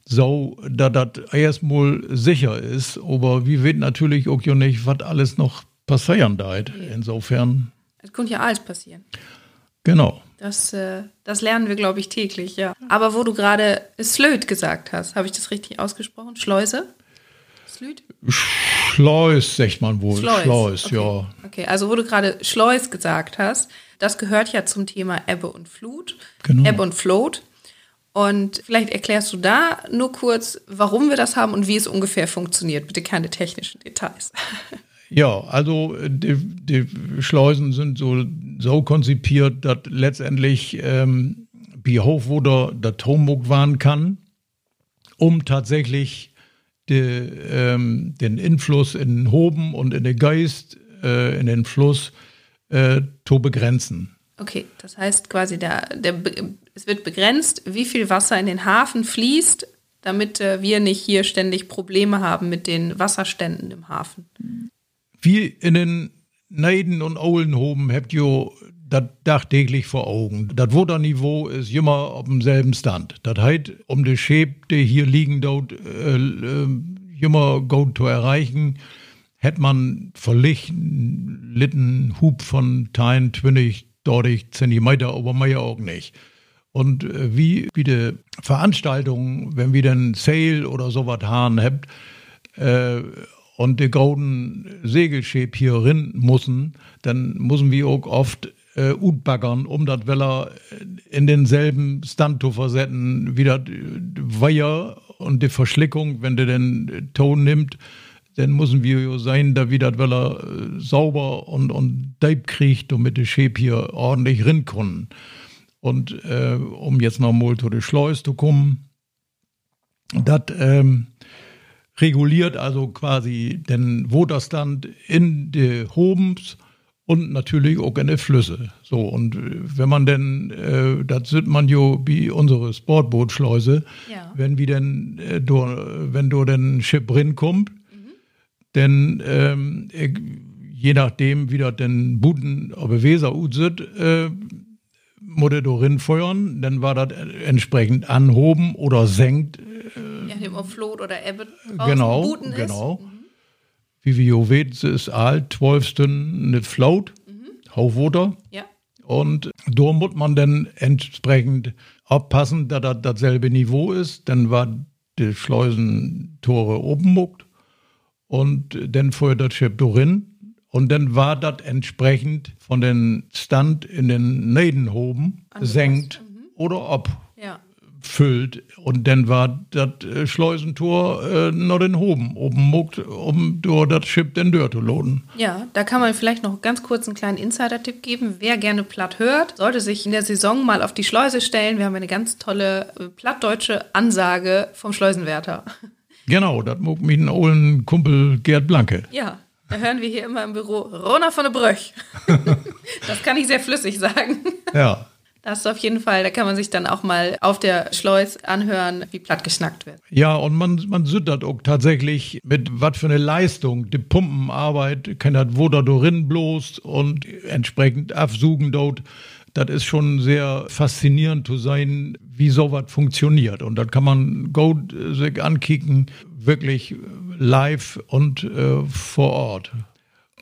so, 0.05 0.55
dass 0.69 0.91
das 0.91 1.33
erstmal 1.33 2.03
sicher 2.09 2.61
ist. 2.61 2.99
Aber 2.99 3.47
wir 3.47 3.63
wissen 3.63 3.79
natürlich 3.79 4.29
auch 4.29 4.45
nicht, 4.45 4.85
was 4.85 5.01
alles 5.01 5.37
noch 5.37 5.63
passieren 5.87 6.37
da. 6.37 6.55
Insofern. 6.55 7.71
Es 7.97 8.13
könnte 8.13 8.33
ja 8.33 8.39
alles 8.39 8.59
passieren. 8.59 9.03
Genau. 9.87 10.21
Das, 10.37 10.73
äh, 10.73 11.03
das 11.23 11.39
lernen 11.39 11.69
wir, 11.69 11.77
glaube 11.77 12.01
ich, 12.01 12.09
täglich, 12.09 12.57
ja. 12.57 12.73
Aber 12.89 13.13
wo 13.13 13.23
du 13.23 13.33
gerade 13.33 13.83
Slöd 14.03 14.45
gesagt 14.45 14.91
hast, 14.91 15.15
habe 15.15 15.27
ich 15.27 15.31
das 15.31 15.49
richtig 15.49 15.79
ausgesprochen? 15.79 16.35
Schleuse? 16.35 16.93
Slöd? 17.69 18.03
Schleus, 18.27 19.55
sagt 19.55 19.79
man 19.79 20.01
wohl. 20.01 20.19
Schleus, 20.19 20.41
Schleus 20.41 20.85
okay. 20.87 20.95
ja. 20.95 21.27
Okay, 21.45 21.65
also 21.67 21.89
wo 21.89 21.95
du 21.95 22.03
gerade 22.03 22.37
Schleus 22.41 22.91
gesagt 22.91 23.37
hast, 23.37 23.71
das 23.97 24.17
gehört 24.17 24.51
ja 24.51 24.65
zum 24.65 24.87
Thema 24.87 25.21
Ebbe 25.25 25.47
und 25.47 25.69
Flut. 25.69 26.17
Genau. 26.43 26.67
Ebbe 26.67 26.81
und 26.81 26.93
Float. 26.93 27.43
Und 28.11 28.61
vielleicht 28.65 28.89
erklärst 28.89 29.31
du 29.31 29.37
da 29.37 29.77
nur 29.89 30.11
kurz, 30.11 30.59
warum 30.67 31.07
wir 31.09 31.15
das 31.15 31.37
haben 31.37 31.53
und 31.53 31.65
wie 31.67 31.77
es 31.77 31.87
ungefähr 31.87 32.27
funktioniert. 32.27 32.87
Bitte 32.87 33.03
keine 33.03 33.29
technischen 33.29 33.79
Details. 33.79 34.33
Ja, 35.09 35.41
also 35.41 35.95
die, 36.07 36.35
die 36.35 36.85
Schleusen 37.21 37.71
sind 37.71 37.97
so, 37.97 38.25
so 38.59 38.81
konzipiert, 38.81 39.63
dass 39.63 39.79
letztendlich 39.87 40.79
ähm, 40.81 41.47
wo 41.85 42.41
der 42.41 42.97
Turmburg 42.97 43.47
waren 43.47 43.79
kann, 43.79 44.17
um 45.17 45.45
tatsächlich 45.45 46.33
die, 46.89 46.95
ähm, 46.95 48.15
den 48.19 48.37
Influss 48.37 48.93
in 48.95 49.15
den 49.15 49.31
Hoben 49.31 49.73
und 49.73 49.93
in 49.93 50.03
den 50.03 50.17
Geist, 50.17 50.77
äh, 51.03 51.39
in 51.39 51.45
den 51.45 51.63
Fluss 51.63 52.11
äh, 52.69 53.01
zu 53.25 53.39
begrenzen. 53.39 54.15
Okay, 54.37 54.65
das 54.79 54.97
heißt 54.97 55.29
quasi, 55.29 55.57
der, 55.57 55.87
der, 55.95 56.21
es 56.75 56.85
wird 56.87 57.03
begrenzt, 57.03 57.63
wie 57.65 57.85
viel 57.85 58.09
Wasser 58.09 58.39
in 58.39 58.45
den 58.45 58.65
Hafen 58.65 59.03
fließt, 59.03 59.67
damit 60.01 60.39
äh, 60.41 60.61
wir 60.61 60.79
nicht 60.79 61.01
hier 61.01 61.23
ständig 61.23 61.67
Probleme 61.67 62.19
haben 62.19 62.49
mit 62.49 62.67
den 62.67 62.99
Wasserständen 62.99 63.71
im 63.71 63.89
Hafen. 63.89 64.29
Wie 65.27 65.47
in 65.47 65.73
den 65.73 66.11
Neiden 66.47 67.01
und 67.01 67.17
Aulenhoben 67.17 67.91
habt 67.91 68.13
ihr 68.13 68.49
das 68.87 69.03
dachtäglich 69.25 69.85
vor 69.85 70.07
Augen. 70.07 70.49
Das 70.55 70.73
Wasserniveau 70.73 71.49
ist 71.49 71.69
immer 71.73 72.11
auf 72.11 72.23
demselben 72.29 72.73
Stand. 72.73 73.15
Das 73.23 73.37
heißt, 73.37 73.73
um 73.87 74.05
die 74.05 74.15
Schäb, 74.15 74.69
die 74.69 74.85
hier 74.85 75.05
liegen, 75.05 75.41
dort 75.41 75.73
äh, 75.73 76.15
äh, 76.15 76.67
immer 77.19 77.59
gut 77.59 77.97
zu 77.97 78.05
erreichen, 78.05 78.79
hätte 79.35 79.59
man 79.59 80.13
verlich 80.15 80.71
litten 80.73 82.15
Hub 82.21 82.41
von 82.41 82.87
20, 82.95 83.85
30 84.05 84.51
Zentimeter, 84.51 85.13
aber 85.13 85.33
mehr 85.33 85.59
auch 85.59 85.77
nicht. 85.79 86.15
Und 86.71 87.03
äh, 87.03 87.35
wie, 87.35 87.67
wie 87.73 87.83
die 87.83 88.13
Veranstaltungen, 88.41 89.57
wenn 89.57 89.73
wir 89.73 89.81
dann 89.81 90.13
Sale 90.13 90.69
oder 90.69 90.89
sowas 90.89 91.19
haben 91.23 91.59
habt, 91.59 91.87
äh, 92.55 93.01
und 93.57 93.79
die 93.79 93.89
golden 93.89 94.67
Segelschäb 94.83 95.55
hier 95.55 95.73
rein 95.73 96.11
müssen, 96.13 96.73
dann 97.01 97.33
müssen 97.33 97.71
wir 97.71 97.87
auch 97.87 98.05
oft 98.05 98.53
äh, 98.75 98.93
utbaggern, 98.93 99.65
um 99.65 99.87
das 99.87 100.05
Weller 100.05 100.51
in 101.09 101.25
denselben 101.25 102.01
Stand 102.05 102.41
zu 102.41 102.51
versetzen, 102.51 103.35
wie 103.35 103.43
das 103.43 103.61
Weiher 104.19 105.01
und 105.17 105.41
die 105.41 105.49
Verschlickung, 105.49 106.21
wenn 106.21 106.37
der 106.37 106.45
den 106.45 107.09
Ton 107.15 107.43
nimmt, 107.43 107.79
dann 108.35 108.51
müssen 108.51 108.83
wir 108.83 109.17
sein, 109.17 109.55
da 109.55 109.71
wieder 109.71 109.97
weil 109.97 110.13
er 110.13 110.43
äh, 110.43 110.79
sauber 110.79 111.47
und, 111.47 111.71
und 111.71 112.15
deib 112.19 112.45
kriegt, 112.45 112.91
damit 112.91 113.17
die 113.17 113.25
Schäb 113.25 113.57
hier 113.57 113.95
ordentlich 113.95 114.45
rinkommen. 114.45 115.09
Und 115.79 116.23
äh, 116.25 116.53
um 116.53 117.01
jetzt 117.01 117.19
noch 117.19 117.33
mal 117.33 117.57
zu 117.57 117.71
der 117.71 117.81
Schleus 117.81 118.21
zu 118.21 118.35
kommen, 118.35 118.89
das 120.13 120.41
ähm, 120.59 121.07
reguliert 121.99 122.57
also 122.57 122.87
quasi 122.87 123.61
den 123.67 124.11
Woderstand 124.11 124.87
in 125.07 125.51
die 125.51 125.85
Hobens 125.95 126.57
und 127.05 127.31
natürlich 127.31 127.79
auch 127.79 127.97
in 127.97 128.07
die 128.07 128.17
Flüsse. 128.17 128.71
So, 128.83 128.99
und 128.99 129.35
äh, 129.35 129.39
wenn 129.77 129.89
man 129.89 130.05
denn, 130.05 130.51
äh, 130.51 131.05
das 131.05 131.29
sind 131.29 131.47
man 131.47 131.67
ja 131.69 131.97
wie 132.05 132.29
unsere 132.29 132.73
Sportbootschleuse, 132.73 133.83
ja. 134.11 134.33
wenn 134.35 134.57
wir 134.57 134.67
denn, 134.67 135.17
äh, 135.19 135.41
do, 135.41 135.65
wenn 136.11 136.29
du 136.29 136.45
denn 136.45 136.81
Schiff 136.81 137.03
rinkommt, 137.09 137.71
denn 138.75 139.23
ähm, 139.25 139.87
je 140.73 140.93
nachdem, 140.93 141.49
wie 141.49 141.57
das 141.57 141.75
den 141.77 142.19
Buden 142.19 142.69
der 142.77 143.01
Weser 143.01 143.33
sind, 143.51 143.81
äh, 143.97 144.29
muss 145.19 145.51
er 145.51 145.61
darin 145.61 145.99
feuern, 145.99 146.61
dann 146.61 146.81
war 146.81 146.93
das 146.93 147.17
entsprechend 147.45 148.09
anhoben 148.09 148.75
oder 148.75 149.07
senkt. 149.07 149.59
Dem 150.39 150.55
ob 150.55 150.67
Flot 150.67 151.01
oder 151.01 151.25
Ebbe 151.25 151.47
Genau, 151.85 152.21
Buten 152.21 152.53
genau. 152.53 152.99
Mhm. 153.01 153.25
Wie 154.01 154.17
wir 154.17 154.49
wissen, 154.49 154.93
ist 154.93 155.09
alt, 155.09 155.53
12 155.53 155.85
Stunden 155.85 156.51
nicht 156.51 156.65
Float, 156.65 157.13
mhm. 157.27 157.75
Haufwater. 157.75 158.37
Ja. 158.51 158.65
Und 159.03 159.51
da 159.67 159.93
muss 159.93 160.15
man 160.15 160.35
dann 160.35 160.67
entsprechend 160.75 161.73
aufpassen, 162.05 162.67
dass 162.67 162.81
das 162.81 162.97
dasselbe 163.01 163.49
Niveau 163.49 163.93
ist. 163.93 164.27
Dann 164.29 164.49
war 164.49 164.85
die 165.17 165.33
Schleusentore 165.33 166.81
oben 166.81 167.13
muckt 167.13 167.45
und 168.27 168.77
dann 168.89 169.11
fuhr 169.11 169.35
das 169.35 169.53
Schiff 169.53 169.75
drin. 169.77 170.33
Und 170.69 170.91
dann 170.91 171.15
war 171.15 171.35
das 171.35 171.61
entsprechend 171.63 172.53
von 172.59 172.81
den 172.81 173.29
Stand 173.33 173.85
in 173.85 174.09
den 174.09 174.53
Nedenhoben 174.53 175.45
senkt 175.59 176.21
mhm. 176.21 176.43
oder 176.55 176.89
abfüllt. 176.89 177.26
Ja. 178.07 178.61
Und 178.83 179.07
dann 179.07 179.27
war 179.27 179.65
das 179.71 179.89
äh, 180.03 180.27
Schleusentor 180.27 181.23
äh, 181.23 181.51
noch 181.51 181.79
den 181.79 181.97
Hoben 181.97 182.35
oben 182.35 182.61
muckt, 182.61 182.99
um 182.99 183.61
durch 183.61 183.89
das 183.89 184.05
Schiff 184.07 184.33
den 184.33 184.51
Dörr 184.51 184.71
zu 184.71 184.79
lohnen. 184.79 185.23
Ja, 185.35 185.67
da 185.73 185.83
kann 185.83 186.01
man 186.01 186.13
vielleicht 186.13 186.43
noch 186.43 186.61
ganz 186.61 186.83
kurz 186.83 187.07
einen 187.07 187.15
kleinen 187.15 187.37
Insider-Tipp 187.37 188.01
geben. 188.01 188.35
Wer 188.39 188.57
gerne 188.57 188.83
platt 188.83 189.19
hört, 189.19 189.57
sollte 189.57 189.81
sich 189.81 190.05
in 190.05 190.11
der 190.11 190.23
Saison 190.23 190.65
mal 190.65 190.81
auf 190.81 190.93
die 190.93 191.03
Schleuse 191.03 191.41
stellen. 191.41 191.77
Wir 191.77 191.85
haben 191.85 191.95
eine 191.95 192.07
ganz 192.07 192.37
tolle 192.37 192.91
äh, 192.99 193.07
plattdeutsche 193.09 193.93
Ansage 193.93 194.69
vom 194.73 194.93
Schleusenwärter. 194.93 195.63
Genau, 196.29 196.61
das 196.61 196.77
mag 196.79 196.97
mein 196.99 197.29
ollen 197.29 197.85
Kumpel 197.85 198.39
Gerd 198.39 198.67
Blanke. 198.67 199.03
Ja, 199.11 199.39
da 199.69 199.77
hören 199.77 200.01
wir 200.01 200.09
hier 200.09 200.25
immer 200.25 200.43
im 200.43 200.51
Büro 200.51 200.79
Rona 200.79 201.31
von 201.31 201.45
der 201.45 201.51
Bröch. 201.51 201.93
das 203.07 203.23
kann 203.23 203.37
ich 203.37 203.47
sehr 203.47 203.61
flüssig 203.61 203.97
sagen. 203.97 204.39
Ja. 204.73 205.07
Das 205.47 205.59
ist 205.59 205.65
auf 205.65 205.77
jeden 205.77 206.01
Fall, 206.01 206.23
da 206.23 206.29
kann 206.29 206.45
man 206.45 206.57
sich 206.57 206.71
dann 206.71 206.85
auch 206.85 207.03
mal 207.03 207.37
auf 207.39 207.57
der 207.57 207.93
Schleus 207.93 208.35
anhören, 208.43 209.05
wie 209.11 209.19
platt 209.19 209.45
geschnackt 209.45 209.85
wird. 209.85 210.01
Ja, 210.09 210.35
und 210.35 210.53
man, 210.53 210.83
man 210.89 211.05
süttert 211.05 211.45
auch 211.45 211.61
tatsächlich 211.63 212.41
mit 212.43 212.67
was 212.69 212.97
für 212.97 213.05
eine 213.05 213.17
Leistung. 213.17 213.89
Die 213.89 213.97
Pumpenarbeit 213.97 215.21
kann 215.21 215.35
das 215.35 215.47
wo 215.51 215.69
da 215.69 215.81
drin 215.81 216.27
bloß 216.27 216.79
und 216.79 217.25
entsprechend 217.45 218.11
absugen 218.11 218.73
dort 218.73 219.03
das 219.53 219.69
ist 219.69 219.85
schon 219.85 220.19
sehr 220.19 220.65
faszinierend 220.67 221.47
zu 221.47 221.55
sein, 221.57 222.17
wie 222.21 222.49
sowas 222.49 222.91
funktioniert. 222.91 223.63
Und 223.63 223.75
das 223.75 223.87
kann 223.87 224.03
man 224.03 224.51
gut 224.51 224.93
äh, 224.93 225.13
sich 225.13 225.41
ankicken, 225.41 226.07
wirklich 226.37 226.93
live 227.39 227.99
und 228.07 228.43
äh, 228.43 228.83
vor 228.83 229.31
Ort. 229.31 229.71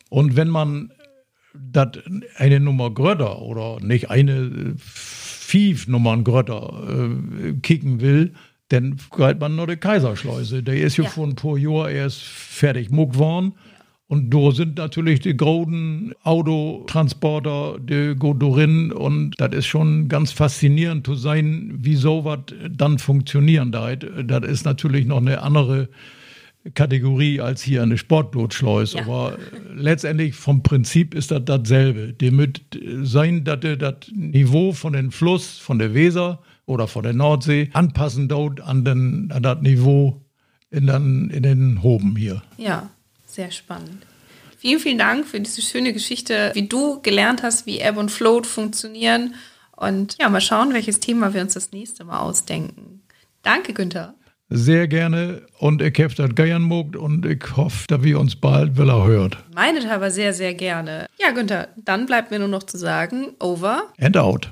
Und 0.10 0.36
wenn 0.36 0.50
man 0.50 0.91
das 1.72 2.00
eine 2.38 2.60
Nummer 2.60 2.91
grötter 2.91 3.41
oder 3.41 3.80
nicht 3.82 4.10
eine 4.10 4.76
fünf 4.78 5.88
Nummern 5.88 6.24
grötter 6.24 6.84
äh, 6.89 7.54
kicken 7.62 8.02
will, 8.02 8.34
dann 8.70 8.98
greift 9.12 9.39
man 9.39 9.56
nur 9.56 9.68
die 9.68 9.78
Kaiserschleuse. 9.78 10.63
Der 10.63 10.76
ist 10.76 10.98
ja, 10.98 11.06
vor 11.06 11.28
ein 11.28 11.36
paar 11.36 11.58
Jahren 11.58 11.94
erst 11.94 12.22
fertig 12.24 12.89
muck 12.89 13.18
worden. 13.18 13.54
Und 14.08 14.32
da 14.32 14.52
sind 14.52 14.78
natürlich 14.78 15.20
die 15.22 15.36
großen 15.36 16.13
Autotransporter, 16.24 17.80
die 17.80 18.15
go 18.15 18.36
drin 18.36 18.91
und 18.91 19.34
das 19.39 19.54
ist 19.56 19.65
schon 19.65 20.10
ganz 20.10 20.32
faszinierend 20.32 21.08
zu 21.08 21.15
sein, 21.15 21.74
wie 21.80 21.96
sowas 21.96 22.39
dann 22.70 23.00
funktionieren 23.00 23.72
da. 23.72 23.96
Das 23.96 24.48
ist 24.48 24.63
natürlich 24.63 25.08
noch 25.08 25.18
eine 25.18 25.41
andere 25.41 25.89
Kategorie 26.73 27.39
als 27.39 27.62
hier 27.62 27.84
eine 27.84 27.97
Sportbootschleus, 27.97 28.93
ja. 28.93 29.01
aber 29.01 29.38
letztendlich 29.73 30.36
vom 30.36 30.63
Prinzip 30.63 31.13
ist 31.13 31.32
das 31.32 31.43
dasselbe. 31.45 32.13
Die 32.13 32.32
mit 32.32 32.62
sein, 33.04 33.43
dass 33.43 33.60
das 33.62 34.12
Niveau 34.13 34.73
von 34.73 34.93
dem 34.93 35.12
Fluss, 35.12 35.58
von 35.58 35.80
der 35.80 35.93
Weser 35.93 36.41
oder 36.65 36.88
von 36.88 37.04
der 37.04 37.13
Nordsee 37.13 37.69
anpassen 37.73 38.28
dort 38.28 38.62
an, 38.62 38.84
den, 38.84 39.32
an 39.32 39.43
das 39.43 39.62
Niveau 39.62 40.21
in 40.71 40.88
den, 40.88 41.30
in 41.30 41.43
den 41.43 41.84
Hoben 41.84 42.15
hier. 42.15 42.41
Ja. 42.58 42.89
Sehr 43.36 43.51
spannend. 43.51 44.06
Vielen, 44.58 44.80
vielen 44.80 44.97
Dank 44.97 45.28
für 45.28 45.41
diese 45.41 45.62
schöne 45.62 45.91
Geschichte, 45.91 46.51
wie 46.54 46.69
du 46.69 47.01
gelernt 47.01 47.43
hast, 47.43 47.65
wie 47.65 47.80
Ebb 47.80 47.97
und 47.97 48.10
Float 48.10 48.47
funktionieren. 48.47 49.36
Und 49.75 50.15
ja, 50.21 50.30
mal 50.30 50.39
schauen, 50.39 50.73
welches 50.73 51.01
Thema 51.01 51.34
wir 51.34 51.41
uns 51.41 51.54
das 51.54 51.73
nächste 51.73 52.06
Mal 52.06 52.19
ausdenken. 52.19 53.04
Danke, 53.43 53.73
Günther. 53.73 54.15
Sehr 54.49 54.88
gerne 54.88 55.41
und 55.60 55.81
ich 55.81 55.99
habe 55.99 56.13
das 56.13 56.36
gern 56.36 56.62
mogt 56.62 56.95
und 56.95 57.25
ich 57.25 57.43
hoffe, 57.55 57.86
dass 57.88 58.03
wir 58.03 58.19
uns 58.19 58.36
bald 58.36 58.77
wieder 58.77 59.03
hört. 59.05 59.38
Meinet 59.53 59.88
aber 59.88 60.12
sehr, 60.12 60.34
sehr 60.34 60.53
gerne. 60.53 61.08
Ja, 61.19 61.31
Günther, 61.31 61.69
dann 61.77 62.05
bleibt 62.05 62.31
mir 62.31 62.39
nur 62.39 62.47
noch 62.47 62.63
zu 62.63 62.77
sagen, 62.77 63.36
over 63.39 63.93
and 63.99 64.17
out. 64.17 64.51